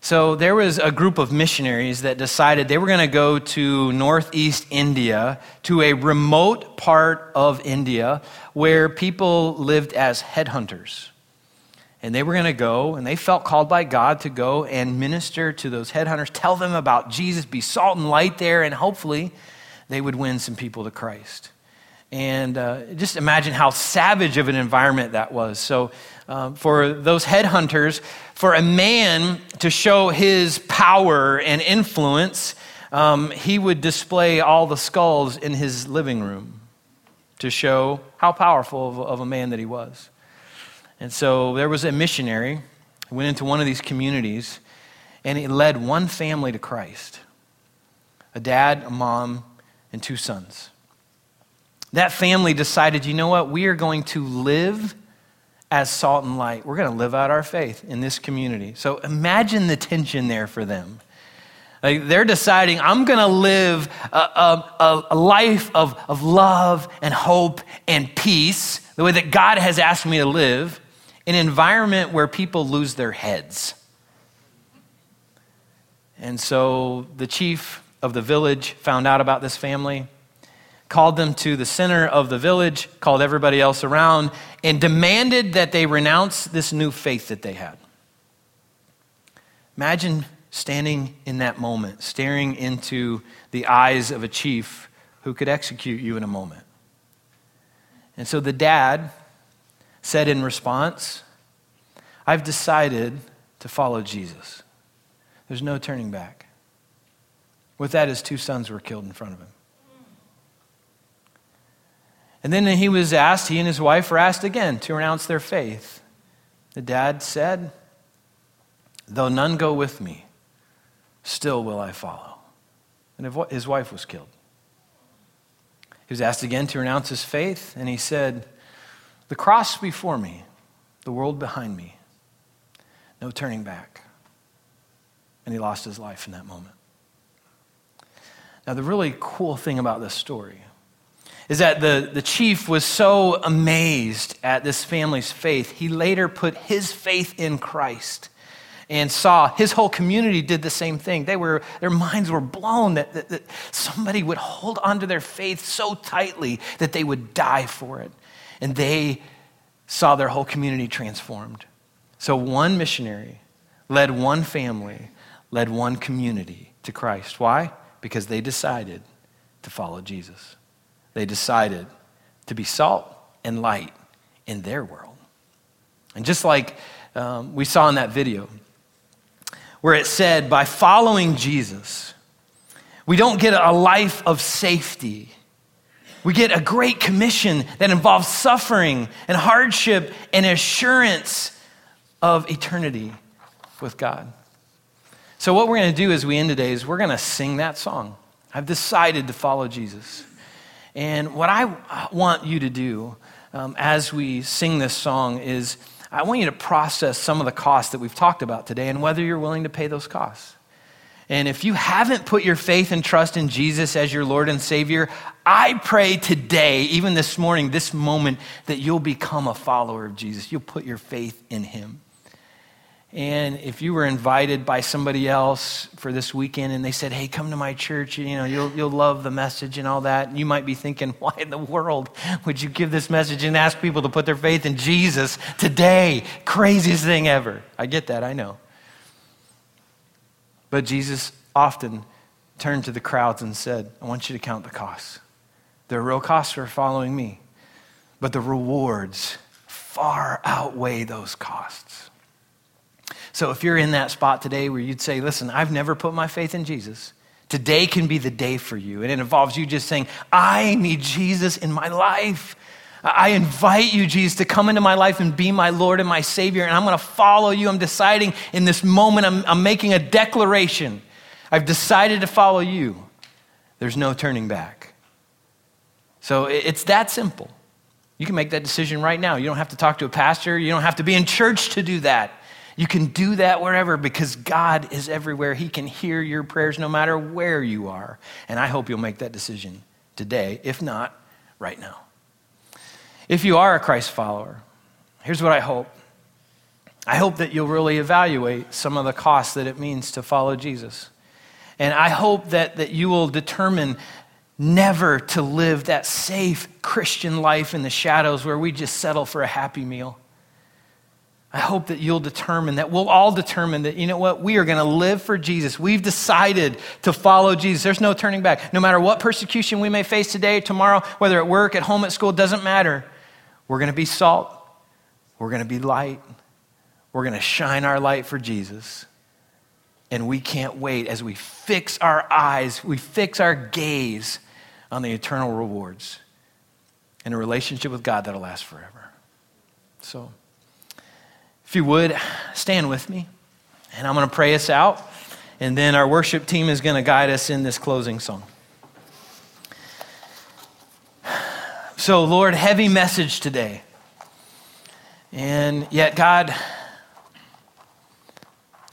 So 0.00 0.34
there 0.36 0.54
was 0.54 0.78
a 0.78 0.92
group 0.92 1.18
of 1.18 1.32
missionaries 1.32 2.02
that 2.02 2.16
decided 2.16 2.68
they 2.68 2.78
were 2.78 2.86
going 2.86 3.00
to 3.00 3.12
go 3.12 3.38
to 3.38 3.92
northeast 3.92 4.66
India, 4.70 5.40
to 5.64 5.82
a 5.82 5.94
remote 5.94 6.76
part 6.76 7.32
of 7.34 7.60
India 7.66 8.22
where 8.52 8.88
people 8.88 9.56
lived 9.56 9.92
as 9.94 10.22
headhunters. 10.22 11.08
And 12.06 12.14
they 12.14 12.22
were 12.22 12.34
going 12.34 12.44
to 12.44 12.52
go, 12.52 12.94
and 12.94 13.04
they 13.04 13.16
felt 13.16 13.42
called 13.42 13.68
by 13.68 13.82
God 13.82 14.20
to 14.20 14.28
go 14.28 14.64
and 14.64 15.00
minister 15.00 15.52
to 15.54 15.68
those 15.68 15.90
headhunters, 15.90 16.30
tell 16.32 16.54
them 16.54 16.72
about 16.72 17.10
Jesus, 17.10 17.44
be 17.44 17.60
salt 17.60 17.98
and 17.98 18.08
light 18.08 18.38
there, 18.38 18.62
and 18.62 18.72
hopefully 18.72 19.32
they 19.88 20.00
would 20.00 20.14
win 20.14 20.38
some 20.38 20.54
people 20.54 20.84
to 20.84 20.92
Christ. 20.92 21.50
And 22.12 22.56
uh, 22.56 22.94
just 22.94 23.16
imagine 23.16 23.54
how 23.54 23.70
savage 23.70 24.36
of 24.36 24.46
an 24.46 24.54
environment 24.54 25.14
that 25.14 25.32
was. 25.32 25.58
So, 25.58 25.90
uh, 26.28 26.52
for 26.52 26.92
those 26.92 27.24
headhunters, 27.24 28.00
for 28.34 28.54
a 28.54 28.62
man 28.62 29.40
to 29.58 29.68
show 29.68 30.08
his 30.10 30.60
power 30.60 31.40
and 31.40 31.60
influence, 31.60 32.54
um, 32.92 33.32
he 33.32 33.58
would 33.58 33.80
display 33.80 34.40
all 34.40 34.68
the 34.68 34.76
skulls 34.76 35.36
in 35.38 35.54
his 35.54 35.88
living 35.88 36.22
room 36.22 36.60
to 37.40 37.50
show 37.50 37.98
how 38.16 38.30
powerful 38.30 38.90
of, 38.90 39.00
of 39.00 39.18
a 39.18 39.26
man 39.26 39.50
that 39.50 39.58
he 39.58 39.66
was. 39.66 40.08
And 41.00 41.12
so 41.12 41.54
there 41.54 41.68
was 41.68 41.84
a 41.84 41.92
missionary 41.92 42.60
who 43.08 43.16
went 43.16 43.28
into 43.28 43.44
one 43.44 43.60
of 43.60 43.66
these 43.66 43.80
communities 43.80 44.60
and 45.24 45.36
he 45.36 45.48
led 45.48 45.76
one 45.76 46.06
family 46.06 46.52
to 46.52 46.58
Christ 46.58 47.20
a 48.34 48.40
dad, 48.40 48.84
a 48.84 48.90
mom, 48.90 49.42
and 49.92 50.02
two 50.02 50.16
sons. 50.16 50.68
That 51.94 52.12
family 52.12 52.52
decided, 52.52 53.06
you 53.06 53.14
know 53.14 53.28
what? 53.28 53.48
We 53.48 53.64
are 53.64 53.74
going 53.74 54.02
to 54.04 54.22
live 54.22 54.94
as 55.70 55.90
salt 55.90 56.24
and 56.24 56.36
light. 56.36 56.66
We're 56.66 56.76
going 56.76 56.90
to 56.90 56.96
live 56.96 57.14
out 57.14 57.30
our 57.30 57.42
faith 57.42 57.82
in 57.84 58.00
this 58.00 58.18
community. 58.18 58.74
So 58.76 58.98
imagine 58.98 59.66
the 59.68 59.76
tension 59.76 60.28
there 60.28 60.46
for 60.46 60.66
them. 60.66 61.00
Like 61.82 62.08
they're 62.08 62.24
deciding, 62.24 62.80
I'm 62.80 63.04
going 63.04 63.18
to 63.18 63.26
live 63.26 63.88
a, 64.12 64.16
a, 64.16 65.06
a, 65.10 65.16
life 65.16 65.70
of, 65.74 65.98
of 66.08 66.22
love 66.22 66.88
and 67.00 67.12
hope 67.14 67.60
and 67.88 68.14
peace, 68.14 68.78
the 68.96 69.04
way 69.04 69.12
that 69.12 69.30
God 69.30 69.58
has 69.58 69.78
asked 69.78 70.06
me 70.06 70.18
to 70.18 70.26
live, 70.26 70.80
an 71.26 71.34
environment 71.34 72.12
where 72.12 72.28
people 72.28 72.66
lose 72.66 72.94
their 72.94 73.12
heads. 73.12 73.74
And 76.18 76.40
so 76.40 77.06
the 77.16 77.26
chief 77.26 77.82
of 78.02 78.12
the 78.12 78.22
village 78.22 78.72
found 78.72 79.06
out 79.06 79.20
about 79.20 79.42
this 79.42 79.56
family 79.56 80.06
called 80.88 81.16
them 81.16 81.34
to 81.34 81.56
the 81.56 81.66
center 81.66 82.06
of 82.06 82.28
the 82.28 82.38
village, 82.38 82.88
called 83.00 83.20
everybody 83.20 83.60
else 83.60 83.82
around, 83.82 84.30
and 84.62 84.80
demanded 84.80 85.54
that 85.54 85.72
they 85.72 85.84
renounce 85.84 86.44
this 86.44 86.72
new 86.72 86.90
faith 86.90 87.28
that 87.28 87.42
they 87.42 87.54
had. 87.54 87.76
Imagine 89.76 90.24
standing 90.50 91.14
in 91.26 91.38
that 91.38 91.60
moment, 91.60 92.02
staring 92.02 92.54
into 92.54 93.20
the 93.50 93.66
eyes 93.66 94.10
of 94.10 94.22
a 94.22 94.28
chief 94.28 94.88
who 95.22 95.34
could 95.34 95.48
execute 95.48 96.00
you 96.00 96.16
in 96.16 96.22
a 96.22 96.28
moment. 96.28 96.62
And 98.16 98.26
so 98.26 98.40
the 98.40 98.52
dad 98.52 99.10
said 100.06 100.28
in 100.28 100.40
response, 100.40 101.24
I've 102.28 102.44
decided 102.44 103.18
to 103.58 103.68
follow 103.68 104.02
Jesus. 104.02 104.62
There's 105.48 105.62
no 105.62 105.78
turning 105.78 106.12
back. 106.12 106.46
With 107.76 107.90
that, 107.90 108.06
his 108.06 108.22
two 108.22 108.36
sons 108.36 108.70
were 108.70 108.78
killed 108.78 109.04
in 109.04 109.10
front 109.10 109.32
of 109.32 109.40
him. 109.40 109.48
And 112.44 112.52
then 112.52 112.68
he 112.68 112.88
was 112.88 113.12
asked, 113.12 113.48
he 113.48 113.58
and 113.58 113.66
his 113.66 113.80
wife 113.80 114.08
were 114.12 114.18
asked 114.18 114.44
again 114.44 114.78
to 114.80 114.94
renounce 114.94 115.26
their 115.26 115.40
faith. 115.40 116.00
The 116.74 116.82
dad 116.82 117.20
said, 117.20 117.72
Though 119.08 119.28
none 119.28 119.56
go 119.56 119.74
with 119.74 120.00
me, 120.00 120.26
still 121.24 121.64
will 121.64 121.80
I 121.80 121.90
follow. 121.90 122.38
And 123.18 123.50
his 123.50 123.66
wife 123.66 123.90
was 123.90 124.04
killed. 124.04 124.28
He 126.06 126.12
was 126.12 126.20
asked 126.20 126.44
again 126.44 126.68
to 126.68 126.78
renounce 126.78 127.08
his 127.08 127.24
faith, 127.24 127.74
and 127.76 127.88
he 127.88 127.96
said, 127.96 128.46
The 129.28 129.36
cross 129.36 129.76
before 129.76 130.18
me, 130.18 130.44
the 131.04 131.12
world 131.12 131.38
behind 131.38 131.76
me, 131.76 131.96
no 133.20 133.30
turning 133.30 133.62
back. 133.62 134.02
And 135.44 135.52
he 135.52 135.58
lost 135.58 135.84
his 135.84 135.98
life 135.98 136.26
in 136.26 136.32
that 136.32 136.46
moment. 136.46 136.74
Now, 138.66 138.74
the 138.74 138.82
really 138.82 139.14
cool 139.20 139.56
thing 139.56 139.78
about 139.78 140.00
this 140.00 140.14
story 140.14 140.60
is 141.48 141.58
that 141.58 141.80
the, 141.80 142.10
the 142.12 142.22
chief 142.22 142.68
was 142.68 142.84
so 142.84 143.36
amazed 143.36 144.36
at 144.42 144.64
this 144.64 144.82
family's 144.82 145.30
faith, 145.30 145.70
he 145.70 145.88
later 145.88 146.28
put 146.28 146.56
his 146.56 146.92
faith 146.92 147.38
in 147.38 147.58
Christ 147.58 148.28
and 148.88 149.10
saw 149.10 149.54
his 149.54 149.72
whole 149.72 149.88
community 149.88 150.42
did 150.42 150.62
the 150.62 150.70
same 150.70 150.98
thing. 150.98 151.24
They 151.24 151.36
were, 151.36 151.62
their 151.80 151.90
minds 151.90 152.30
were 152.30 152.40
blown 152.40 152.94
that, 152.94 153.12
that, 153.14 153.28
that 153.28 153.42
somebody 153.70 154.22
would 154.22 154.38
hold 154.38 154.78
onto 154.82 155.06
their 155.06 155.20
faith 155.20 155.64
so 155.64 155.94
tightly 155.94 156.60
that 156.78 156.92
they 156.92 157.02
would 157.02 157.34
die 157.34 157.66
for 157.66 158.00
it. 158.00 158.12
And 158.60 158.74
they 158.74 159.22
saw 159.86 160.16
their 160.16 160.28
whole 160.28 160.44
community 160.44 160.88
transformed. 160.88 161.64
So 162.18 162.36
one 162.36 162.78
missionary 162.78 163.40
led 163.88 164.10
one 164.10 164.42
family, 164.42 165.10
led 165.50 165.68
one 165.68 165.96
community 165.96 166.72
to 166.82 166.92
Christ. 166.92 167.38
Why? 167.38 167.72
Because 168.00 168.26
they 168.26 168.40
decided 168.40 169.02
to 169.62 169.70
follow 169.70 170.00
Jesus. 170.00 170.56
They 171.14 171.26
decided 171.26 171.86
to 172.46 172.54
be 172.54 172.64
salt 172.64 173.12
and 173.44 173.62
light 173.62 173.92
in 174.46 174.62
their 174.62 174.84
world. 174.84 175.16
And 176.14 176.24
just 176.24 176.44
like 176.44 176.76
um, 177.14 177.54
we 177.54 177.64
saw 177.64 177.88
in 177.88 177.96
that 177.96 178.10
video, 178.10 178.48
where 179.80 179.94
it 179.94 180.06
said, 180.06 180.50
by 180.50 180.64
following 180.64 181.36
Jesus, 181.36 182.14
we 183.06 183.16
don't 183.16 183.40
get 183.40 183.54
a 183.54 183.72
life 183.72 184.22
of 184.26 184.40
safety. 184.40 185.30
We 186.26 186.32
get 186.32 186.50
a 186.50 186.60
great 186.60 186.98
commission 186.98 187.64
that 187.78 187.92
involves 187.92 188.26
suffering 188.26 189.06
and 189.28 189.36
hardship 189.36 190.12
and 190.32 190.44
assurance 190.44 191.56
of 192.20 192.50
eternity 192.50 193.12
with 193.80 193.96
God. 193.96 194.32
So, 195.38 195.54
what 195.54 195.68
we're 195.68 195.76
going 195.76 195.94
to 195.94 195.96
do 195.96 196.10
as 196.10 196.26
we 196.26 196.36
end 196.36 196.48
today 196.48 196.72
is 196.72 196.84
we're 196.84 196.96
going 196.96 197.10
to 197.10 197.16
sing 197.16 197.58
that 197.58 197.78
song. 197.78 198.16
I've 198.52 198.66
decided 198.66 199.28
to 199.28 199.32
follow 199.32 199.68
Jesus. 199.68 200.24
And 200.96 201.32
what 201.36 201.48
I 201.48 201.76
want 202.10 202.44
you 202.44 202.58
to 202.58 202.70
do 202.70 203.14
um, 203.52 203.76
as 203.78 204.12
we 204.12 204.42
sing 204.42 204.80
this 204.80 204.94
song 204.94 205.38
is 205.38 205.76
I 206.10 206.24
want 206.24 206.40
you 206.40 206.46
to 206.46 206.52
process 206.52 207.18
some 207.18 207.38
of 207.40 207.44
the 207.44 207.52
costs 207.52 207.92
that 207.92 208.00
we've 208.00 208.16
talked 208.16 208.42
about 208.42 208.66
today 208.66 208.88
and 208.88 209.00
whether 209.00 209.22
you're 209.22 209.38
willing 209.38 209.62
to 209.62 209.70
pay 209.70 209.86
those 209.86 210.08
costs. 210.08 210.55
And 211.28 211.48
if 211.48 211.64
you 211.64 211.74
haven't 211.74 212.24
put 212.24 212.44
your 212.44 212.54
faith 212.54 212.92
and 212.92 213.04
trust 213.04 213.36
in 213.36 213.48
Jesus 213.48 213.96
as 213.96 214.12
your 214.12 214.24
Lord 214.24 214.48
and 214.48 214.60
Savior, 214.60 215.08
I 215.44 215.74
pray 215.74 216.18
today, 216.18 216.82
even 216.82 217.14
this 217.14 217.36
morning, 217.36 217.70
this 217.70 217.92
moment, 217.92 218.38
that 218.66 218.78
you'll 218.78 219.00
become 219.00 219.48
a 219.48 219.54
follower 219.54 220.04
of 220.04 220.14
Jesus. 220.14 220.52
You'll 220.52 220.60
put 220.60 220.84
your 220.84 220.98
faith 220.98 221.42
in 221.50 221.64
Him. 221.64 222.00
And 223.12 223.58
if 223.60 223.80
you 223.82 223.94
were 223.94 224.04
invited 224.04 224.66
by 224.66 224.80
somebody 224.80 225.26
else 225.26 225.88
for 225.96 226.12
this 226.12 226.34
weekend 226.34 226.72
and 226.72 226.84
they 226.84 226.92
said, 226.92 227.12
hey, 227.12 227.28
come 227.28 227.50
to 227.50 227.56
my 227.56 227.72
church, 227.72 228.18
you 228.18 228.36
know, 228.36 228.44
you'll, 228.44 228.70
you'll 228.72 228.90
love 228.90 229.22
the 229.22 229.30
message 229.30 229.78
and 229.78 229.88
all 229.88 230.02
that, 230.02 230.36
you 230.36 230.44
might 230.44 230.66
be 230.66 230.74
thinking, 230.74 231.10
why 231.18 231.32
in 231.38 231.50
the 231.50 231.58
world 231.58 232.10
would 232.44 232.60
you 232.60 232.68
give 232.68 232.90
this 232.90 233.08
message 233.08 233.42
and 233.42 233.56
ask 233.56 233.80
people 233.80 234.02
to 234.02 234.08
put 234.08 234.26
their 234.26 234.36
faith 234.36 234.66
in 234.66 234.76
Jesus 234.76 235.38
today? 235.56 236.24
Craziest 236.44 237.04
thing 237.04 237.26
ever. 237.26 237.62
I 237.78 237.86
get 237.86 238.08
that, 238.08 238.22
I 238.22 238.32
know. 238.32 238.58
But 240.76 240.84
Jesus 240.84 241.32
often 241.54 242.04
turned 242.58 242.84
to 242.84 242.92
the 242.92 243.00
crowds 243.00 243.40
and 243.40 243.56
said, 243.56 243.90
I 244.02 244.04
want 244.04 244.28
you 244.28 244.36
to 244.36 244.38
count 244.38 244.62
the 244.62 244.68
costs. 244.68 245.20
Are 245.90 246.02
real 246.02 246.20
costs 246.20 246.52
for 246.52 246.66
following 246.66 247.16
me, 247.16 247.40
but 248.20 248.34
the 248.34 248.42
rewards 248.42 249.38
far 249.66 250.42
outweigh 250.44 251.04
those 251.04 251.34
costs. 251.34 252.10
So 253.32 253.52
if 253.52 253.64
you're 253.64 253.78
in 253.78 253.92
that 253.92 254.10
spot 254.10 254.42
today 254.42 254.68
where 254.68 254.78
you'd 254.78 255.00
say, 255.00 255.22
Listen, 255.22 255.48
I've 255.48 255.72
never 255.72 255.94
put 255.94 256.12
my 256.12 256.26
faith 256.26 256.54
in 256.54 256.66
Jesus, 256.66 257.14
today 257.48 257.86
can 257.86 258.06
be 258.06 258.18
the 258.18 258.30
day 258.30 258.58
for 258.58 258.76
you. 258.76 259.02
And 259.02 259.10
it 259.10 259.18
involves 259.18 259.56
you 259.56 259.64
just 259.64 259.88
saying, 259.88 260.06
I 260.30 260.74
need 260.74 261.00
Jesus 261.00 261.56
in 261.56 261.72
my 261.72 261.88
life. 261.88 262.54
I 263.14 263.28
invite 263.28 263.94
you, 263.94 264.06
Jesus, 264.06 264.38
to 264.38 264.44
come 264.44 264.68
into 264.68 264.80
my 264.80 264.94
life 264.94 265.20
and 265.20 265.36
be 265.36 265.52
my 265.52 265.70
Lord 265.70 266.00
and 266.00 266.08
my 266.08 266.22
Savior, 266.22 266.64
and 266.64 266.74
I'm 266.74 266.84
going 266.84 266.98
to 266.98 267.04
follow 267.04 267.50
you. 267.50 267.68
I'm 267.68 267.78
deciding 267.78 268.34
in 268.52 268.64
this 268.64 268.82
moment, 268.82 269.26
I'm, 269.26 269.44
I'm 269.46 269.62
making 269.62 269.94
a 269.94 269.98
declaration. 269.98 271.02
I've 271.52 271.66
decided 271.66 272.22
to 272.22 272.26
follow 272.26 272.58
you. 272.58 273.08
There's 273.78 273.96
no 273.96 274.12
turning 274.12 274.48
back. 274.48 274.94
So 276.20 276.46
it's 276.46 276.84
that 276.84 277.10
simple. 277.10 277.48
You 278.18 278.26
can 278.26 278.34
make 278.34 278.50
that 278.50 278.64
decision 278.64 279.00
right 279.02 279.20
now. 279.20 279.36
You 279.36 279.44
don't 279.44 279.58
have 279.58 279.68
to 279.68 279.76
talk 279.76 279.98
to 279.98 280.06
a 280.06 280.08
pastor, 280.08 280.58
you 280.58 280.70
don't 280.70 280.82
have 280.82 280.96
to 280.96 281.04
be 281.04 281.14
in 281.14 281.26
church 281.26 281.70
to 281.70 281.82
do 281.82 282.00
that. 282.00 282.32
You 282.74 282.88
can 282.88 283.06
do 283.06 283.36
that 283.36 283.62
wherever 283.62 283.96
because 283.96 284.36
God 284.36 284.92
is 284.92 285.08
everywhere. 285.08 285.54
He 285.54 285.68
can 285.68 285.86
hear 285.86 286.20
your 286.20 286.42
prayers 286.42 286.78
no 286.78 286.88
matter 286.88 287.16
where 287.16 287.62
you 287.62 287.88
are. 287.88 288.18
And 288.48 288.58
I 288.58 288.66
hope 288.66 288.88
you'll 288.88 288.98
make 288.98 289.18
that 289.18 289.32
decision 289.32 289.82
today, 290.14 290.60
if 290.62 290.82
not, 290.82 291.18
right 291.58 291.78
now. 291.78 292.05
If 293.28 293.44
you 293.44 293.58
are 293.58 293.74
a 293.74 293.80
Christ 293.80 294.10
follower, 294.10 294.62
here's 295.22 295.42
what 295.42 295.52
I 295.52 295.60
hope 295.60 295.88
I 297.06 297.16
hope 297.16 297.36
that 297.36 297.54
you'll 297.54 297.68
really 297.68 297.98
evaluate 297.98 298.74
some 298.74 298.96
of 298.96 299.04
the 299.04 299.12
costs 299.12 299.54
that 299.54 299.68
it 299.68 299.78
means 299.78 300.10
to 300.12 300.22
follow 300.22 300.56
Jesus. 300.56 301.10
And 301.78 301.94
I 301.94 302.08
hope 302.08 302.50
that, 302.50 302.76
that 302.76 302.90
you 302.90 303.08
will 303.08 303.28
determine 303.28 303.96
never 304.58 305.20
to 305.20 305.42
live 305.42 305.84
that 305.84 306.04
safe 306.04 306.66
Christian 306.82 307.42
life 307.42 307.74
in 307.74 307.82
the 307.82 307.90
shadows 307.90 308.44
where 308.44 308.58
we 308.58 308.72
just 308.72 308.96
settle 308.96 309.24
for 309.24 309.42
a 309.42 309.46
happy 309.46 309.84
meal. 309.84 310.18
I 311.52 311.60
hope 311.60 311.86
that 311.86 312.00
you'll 312.00 312.20
determine 312.20 312.74
that 312.74 312.90
we'll 312.90 313.08
all 313.08 313.30
determine 313.30 313.82
that, 313.82 313.96
you 313.96 314.06
know 314.06 314.18
what, 314.18 314.42
we 314.42 314.56
are 314.56 314.64
going 314.64 314.78
to 314.78 314.84
live 314.84 315.22
for 315.22 315.38
Jesus. 315.38 315.78
We've 315.78 316.02
decided 316.02 316.78
to 317.02 317.12
follow 317.12 317.54
Jesus. 317.54 317.84
There's 317.84 318.00
no 318.00 318.14
turning 318.14 318.42
back. 318.42 318.72
No 318.72 318.80
matter 318.80 318.98
what 318.98 319.20
persecution 319.20 319.78
we 319.78 319.88
may 319.88 320.02
face 320.02 320.32
today, 320.32 320.60
tomorrow, 320.60 321.00
whether 321.18 321.38
at 321.38 321.46
work, 321.46 321.74
at 321.76 321.82
home, 321.82 322.04
at 322.04 322.12
school, 322.12 322.32
doesn't 322.32 322.64
matter. 322.64 323.04
We're 323.68 323.78
going 323.78 323.90
to 323.90 323.96
be 323.96 324.04
salt. 324.04 324.52
We're 325.38 325.50
going 325.50 325.62
to 325.62 325.68
be 325.68 325.78
light. 325.78 326.20
We're 327.12 327.24
going 327.24 327.34
to 327.34 327.40
shine 327.40 327.84
our 327.84 328.00
light 328.00 328.26
for 328.26 328.38
Jesus. 328.38 329.06
And 330.10 330.28
we 330.28 330.40
can't 330.40 330.76
wait 330.76 331.08
as 331.08 331.22
we 331.22 331.34
fix 331.34 331.98
our 331.98 332.30
eyes, 332.32 332.84
we 332.84 332.96
fix 332.96 333.40
our 333.40 333.54
gaze 333.54 334.38
on 334.90 335.02
the 335.02 335.12
eternal 335.12 335.52
rewards 335.52 336.20
and 337.24 337.34
a 337.34 337.36
relationship 337.36 337.90
with 337.90 338.04
God 338.04 338.24
that'll 338.24 338.40
last 338.40 338.64
forever. 338.64 339.10
So, 340.00 340.30
if 341.66 341.74
you 341.74 341.84
would, 341.84 342.16
stand 342.54 342.88
with 342.88 343.10
me, 343.10 343.26
and 343.96 344.06
I'm 344.06 344.14
going 344.14 344.28
to 344.28 344.34
pray 344.34 344.54
us 344.54 344.70
out, 344.70 345.02
and 345.58 345.76
then 345.76 345.96
our 345.96 346.06
worship 346.06 346.46
team 346.46 346.68
is 346.68 346.80
going 346.80 346.94
to 346.94 347.02
guide 347.02 347.28
us 347.28 347.50
in 347.50 347.64
this 347.64 347.78
closing 347.78 348.20
song. 348.20 348.44
So, 352.06 352.22
Lord, 352.22 352.54
heavy 352.54 352.86
message 352.86 353.40
today. 353.40 353.82
And 355.32 355.88
yet, 355.90 356.14
God, 356.14 356.54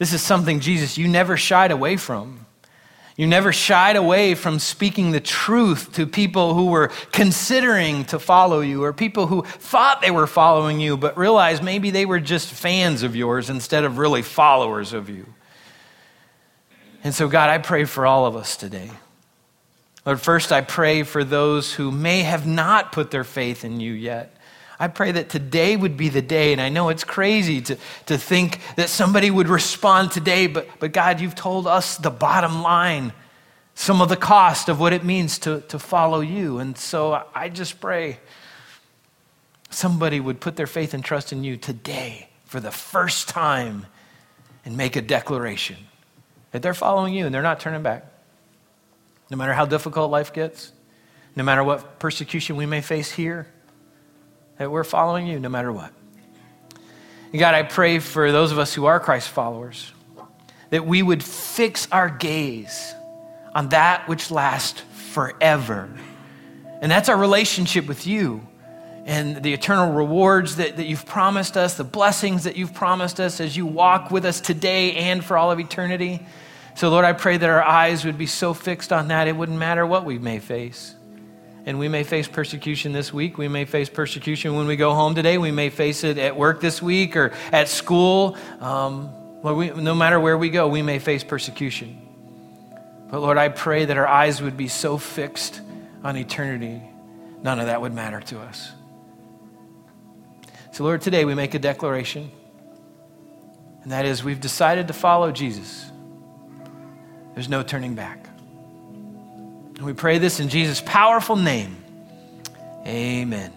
this 0.00 0.12
is 0.12 0.20
something, 0.20 0.58
Jesus, 0.58 0.98
you 0.98 1.06
never 1.06 1.36
shied 1.36 1.70
away 1.70 1.96
from. 1.96 2.44
You 3.16 3.28
never 3.28 3.52
shied 3.52 3.94
away 3.94 4.34
from 4.34 4.58
speaking 4.58 5.12
the 5.12 5.20
truth 5.20 5.92
to 5.92 6.08
people 6.08 6.54
who 6.54 6.66
were 6.66 6.88
considering 7.12 8.04
to 8.06 8.18
follow 8.18 8.58
you 8.58 8.82
or 8.82 8.92
people 8.92 9.28
who 9.28 9.42
thought 9.42 10.00
they 10.00 10.10
were 10.10 10.26
following 10.26 10.80
you 10.80 10.96
but 10.96 11.16
realized 11.16 11.62
maybe 11.62 11.92
they 11.92 12.06
were 12.06 12.18
just 12.18 12.48
fans 12.48 13.04
of 13.04 13.14
yours 13.14 13.48
instead 13.48 13.84
of 13.84 13.96
really 13.96 14.22
followers 14.22 14.92
of 14.92 15.08
you. 15.08 15.24
And 17.04 17.14
so, 17.14 17.28
God, 17.28 17.48
I 17.48 17.58
pray 17.58 17.84
for 17.84 18.06
all 18.06 18.26
of 18.26 18.34
us 18.34 18.56
today. 18.56 18.90
Lord, 20.06 20.20
first 20.20 20.52
I 20.52 20.60
pray 20.60 21.02
for 21.02 21.24
those 21.24 21.74
who 21.74 21.90
may 21.90 22.22
have 22.22 22.46
not 22.46 22.92
put 22.92 23.10
their 23.10 23.24
faith 23.24 23.64
in 23.64 23.80
you 23.80 23.92
yet. 23.92 24.36
I 24.78 24.88
pray 24.88 25.12
that 25.12 25.30
today 25.30 25.76
would 25.76 25.96
be 25.96 26.08
the 26.08 26.20
day, 26.20 26.52
and 26.52 26.60
I 26.60 26.68
know 26.68 26.88
it's 26.88 27.04
crazy 27.04 27.60
to, 27.62 27.78
to 28.06 28.18
think 28.18 28.58
that 28.76 28.88
somebody 28.90 29.30
would 29.30 29.48
respond 29.48 30.10
today, 30.10 30.46
but, 30.46 30.68
but 30.78 30.92
God, 30.92 31.20
you've 31.20 31.34
told 31.34 31.66
us 31.66 31.96
the 31.96 32.10
bottom 32.10 32.62
line, 32.62 33.12
some 33.74 34.02
of 34.02 34.08
the 34.08 34.16
cost 34.16 34.68
of 34.68 34.78
what 34.78 34.92
it 34.92 35.04
means 35.04 35.38
to, 35.40 35.60
to 35.62 35.78
follow 35.78 36.20
you. 36.20 36.58
And 36.58 36.76
so 36.76 37.24
I 37.34 37.48
just 37.48 37.80
pray 37.80 38.18
somebody 39.70 40.20
would 40.20 40.40
put 40.40 40.56
their 40.56 40.66
faith 40.66 40.92
and 40.92 41.04
trust 41.04 41.32
in 41.32 41.44
you 41.44 41.56
today 41.56 42.28
for 42.44 42.60
the 42.60 42.70
first 42.70 43.28
time 43.28 43.86
and 44.64 44.76
make 44.76 44.96
a 44.96 45.02
declaration 45.02 45.76
that 46.52 46.62
they're 46.62 46.74
following 46.74 47.14
you 47.14 47.26
and 47.26 47.34
they're 47.34 47.42
not 47.42 47.58
turning 47.58 47.82
back. 47.82 48.13
No 49.30 49.36
matter 49.36 49.52
how 49.52 49.66
difficult 49.66 50.10
life 50.10 50.32
gets, 50.32 50.72
no 51.36 51.42
matter 51.42 51.64
what 51.64 51.98
persecution 51.98 52.56
we 52.56 52.66
may 52.66 52.80
face 52.80 53.10
here, 53.10 53.46
that 54.58 54.70
we're 54.70 54.84
following 54.84 55.26
you 55.26 55.40
no 55.40 55.48
matter 55.48 55.72
what. 55.72 55.92
And 57.32 57.40
God, 57.40 57.54
I 57.54 57.62
pray 57.64 57.98
for 57.98 58.30
those 58.30 58.52
of 58.52 58.58
us 58.58 58.72
who 58.72 58.84
are 58.84 59.00
Christ 59.00 59.28
followers 59.28 59.92
that 60.70 60.86
we 60.86 61.02
would 61.02 61.22
fix 61.22 61.86
our 61.92 62.08
gaze 62.08 62.94
on 63.54 63.68
that 63.68 64.08
which 64.08 64.30
lasts 64.30 64.82
forever. 65.12 65.88
And 66.80 66.90
that's 66.90 67.08
our 67.08 67.16
relationship 67.16 67.86
with 67.86 68.06
you 68.06 68.46
and 69.04 69.42
the 69.42 69.52
eternal 69.52 69.92
rewards 69.92 70.56
that, 70.56 70.76
that 70.76 70.86
you've 70.86 71.06
promised 71.06 71.56
us, 71.56 71.76
the 71.76 71.84
blessings 71.84 72.44
that 72.44 72.56
you've 72.56 72.74
promised 72.74 73.20
us 73.20 73.38
as 73.40 73.56
you 73.56 73.66
walk 73.66 74.10
with 74.10 74.24
us 74.24 74.40
today 74.40 74.94
and 74.94 75.24
for 75.24 75.36
all 75.36 75.50
of 75.50 75.60
eternity. 75.60 76.26
So, 76.74 76.90
Lord, 76.90 77.04
I 77.04 77.12
pray 77.12 77.36
that 77.36 77.48
our 77.48 77.62
eyes 77.62 78.04
would 78.04 78.18
be 78.18 78.26
so 78.26 78.52
fixed 78.52 78.92
on 78.92 79.08
that 79.08 79.28
it 79.28 79.36
wouldn't 79.36 79.58
matter 79.58 79.86
what 79.86 80.04
we 80.04 80.18
may 80.18 80.40
face. 80.40 80.94
And 81.66 81.78
we 81.78 81.88
may 81.88 82.02
face 82.02 82.28
persecution 82.28 82.92
this 82.92 83.12
week. 83.12 83.38
We 83.38 83.48
may 83.48 83.64
face 83.64 83.88
persecution 83.88 84.54
when 84.54 84.66
we 84.66 84.76
go 84.76 84.92
home 84.92 85.14
today. 85.14 85.38
We 85.38 85.50
may 85.50 85.70
face 85.70 86.04
it 86.04 86.18
at 86.18 86.36
work 86.36 86.60
this 86.60 86.82
week 86.82 87.16
or 87.16 87.32
at 87.52 87.68
school. 87.68 88.36
Um, 88.60 89.42
we, 89.42 89.70
no 89.70 89.94
matter 89.94 90.18
where 90.18 90.36
we 90.36 90.50
go, 90.50 90.68
we 90.68 90.82
may 90.82 90.98
face 90.98 91.22
persecution. 91.24 92.00
But 93.10 93.20
Lord, 93.20 93.38
I 93.38 93.48
pray 93.48 93.84
that 93.84 93.96
our 93.96 94.08
eyes 94.08 94.42
would 94.42 94.56
be 94.56 94.68
so 94.68 94.98
fixed 94.98 95.60
on 96.02 96.16
eternity, 96.16 96.82
none 97.42 97.60
of 97.60 97.66
that 97.66 97.80
would 97.80 97.94
matter 97.94 98.20
to 98.20 98.40
us. 98.40 98.70
So, 100.72 100.82
Lord, 100.82 101.02
today 101.02 101.24
we 101.24 101.34
make 101.34 101.54
a 101.54 101.58
declaration, 101.58 102.30
and 103.84 103.92
that 103.92 104.04
is 104.04 104.24
we've 104.24 104.40
decided 104.40 104.88
to 104.88 104.92
follow 104.92 105.30
Jesus. 105.30 105.86
There's 107.34 107.48
no 107.48 107.62
turning 107.62 107.94
back. 107.94 108.26
And 109.76 109.82
we 109.82 109.92
pray 109.92 110.18
this 110.18 110.40
in 110.40 110.48
Jesus' 110.48 110.80
powerful 110.80 111.36
name. 111.36 111.76
Amen. 112.86 113.52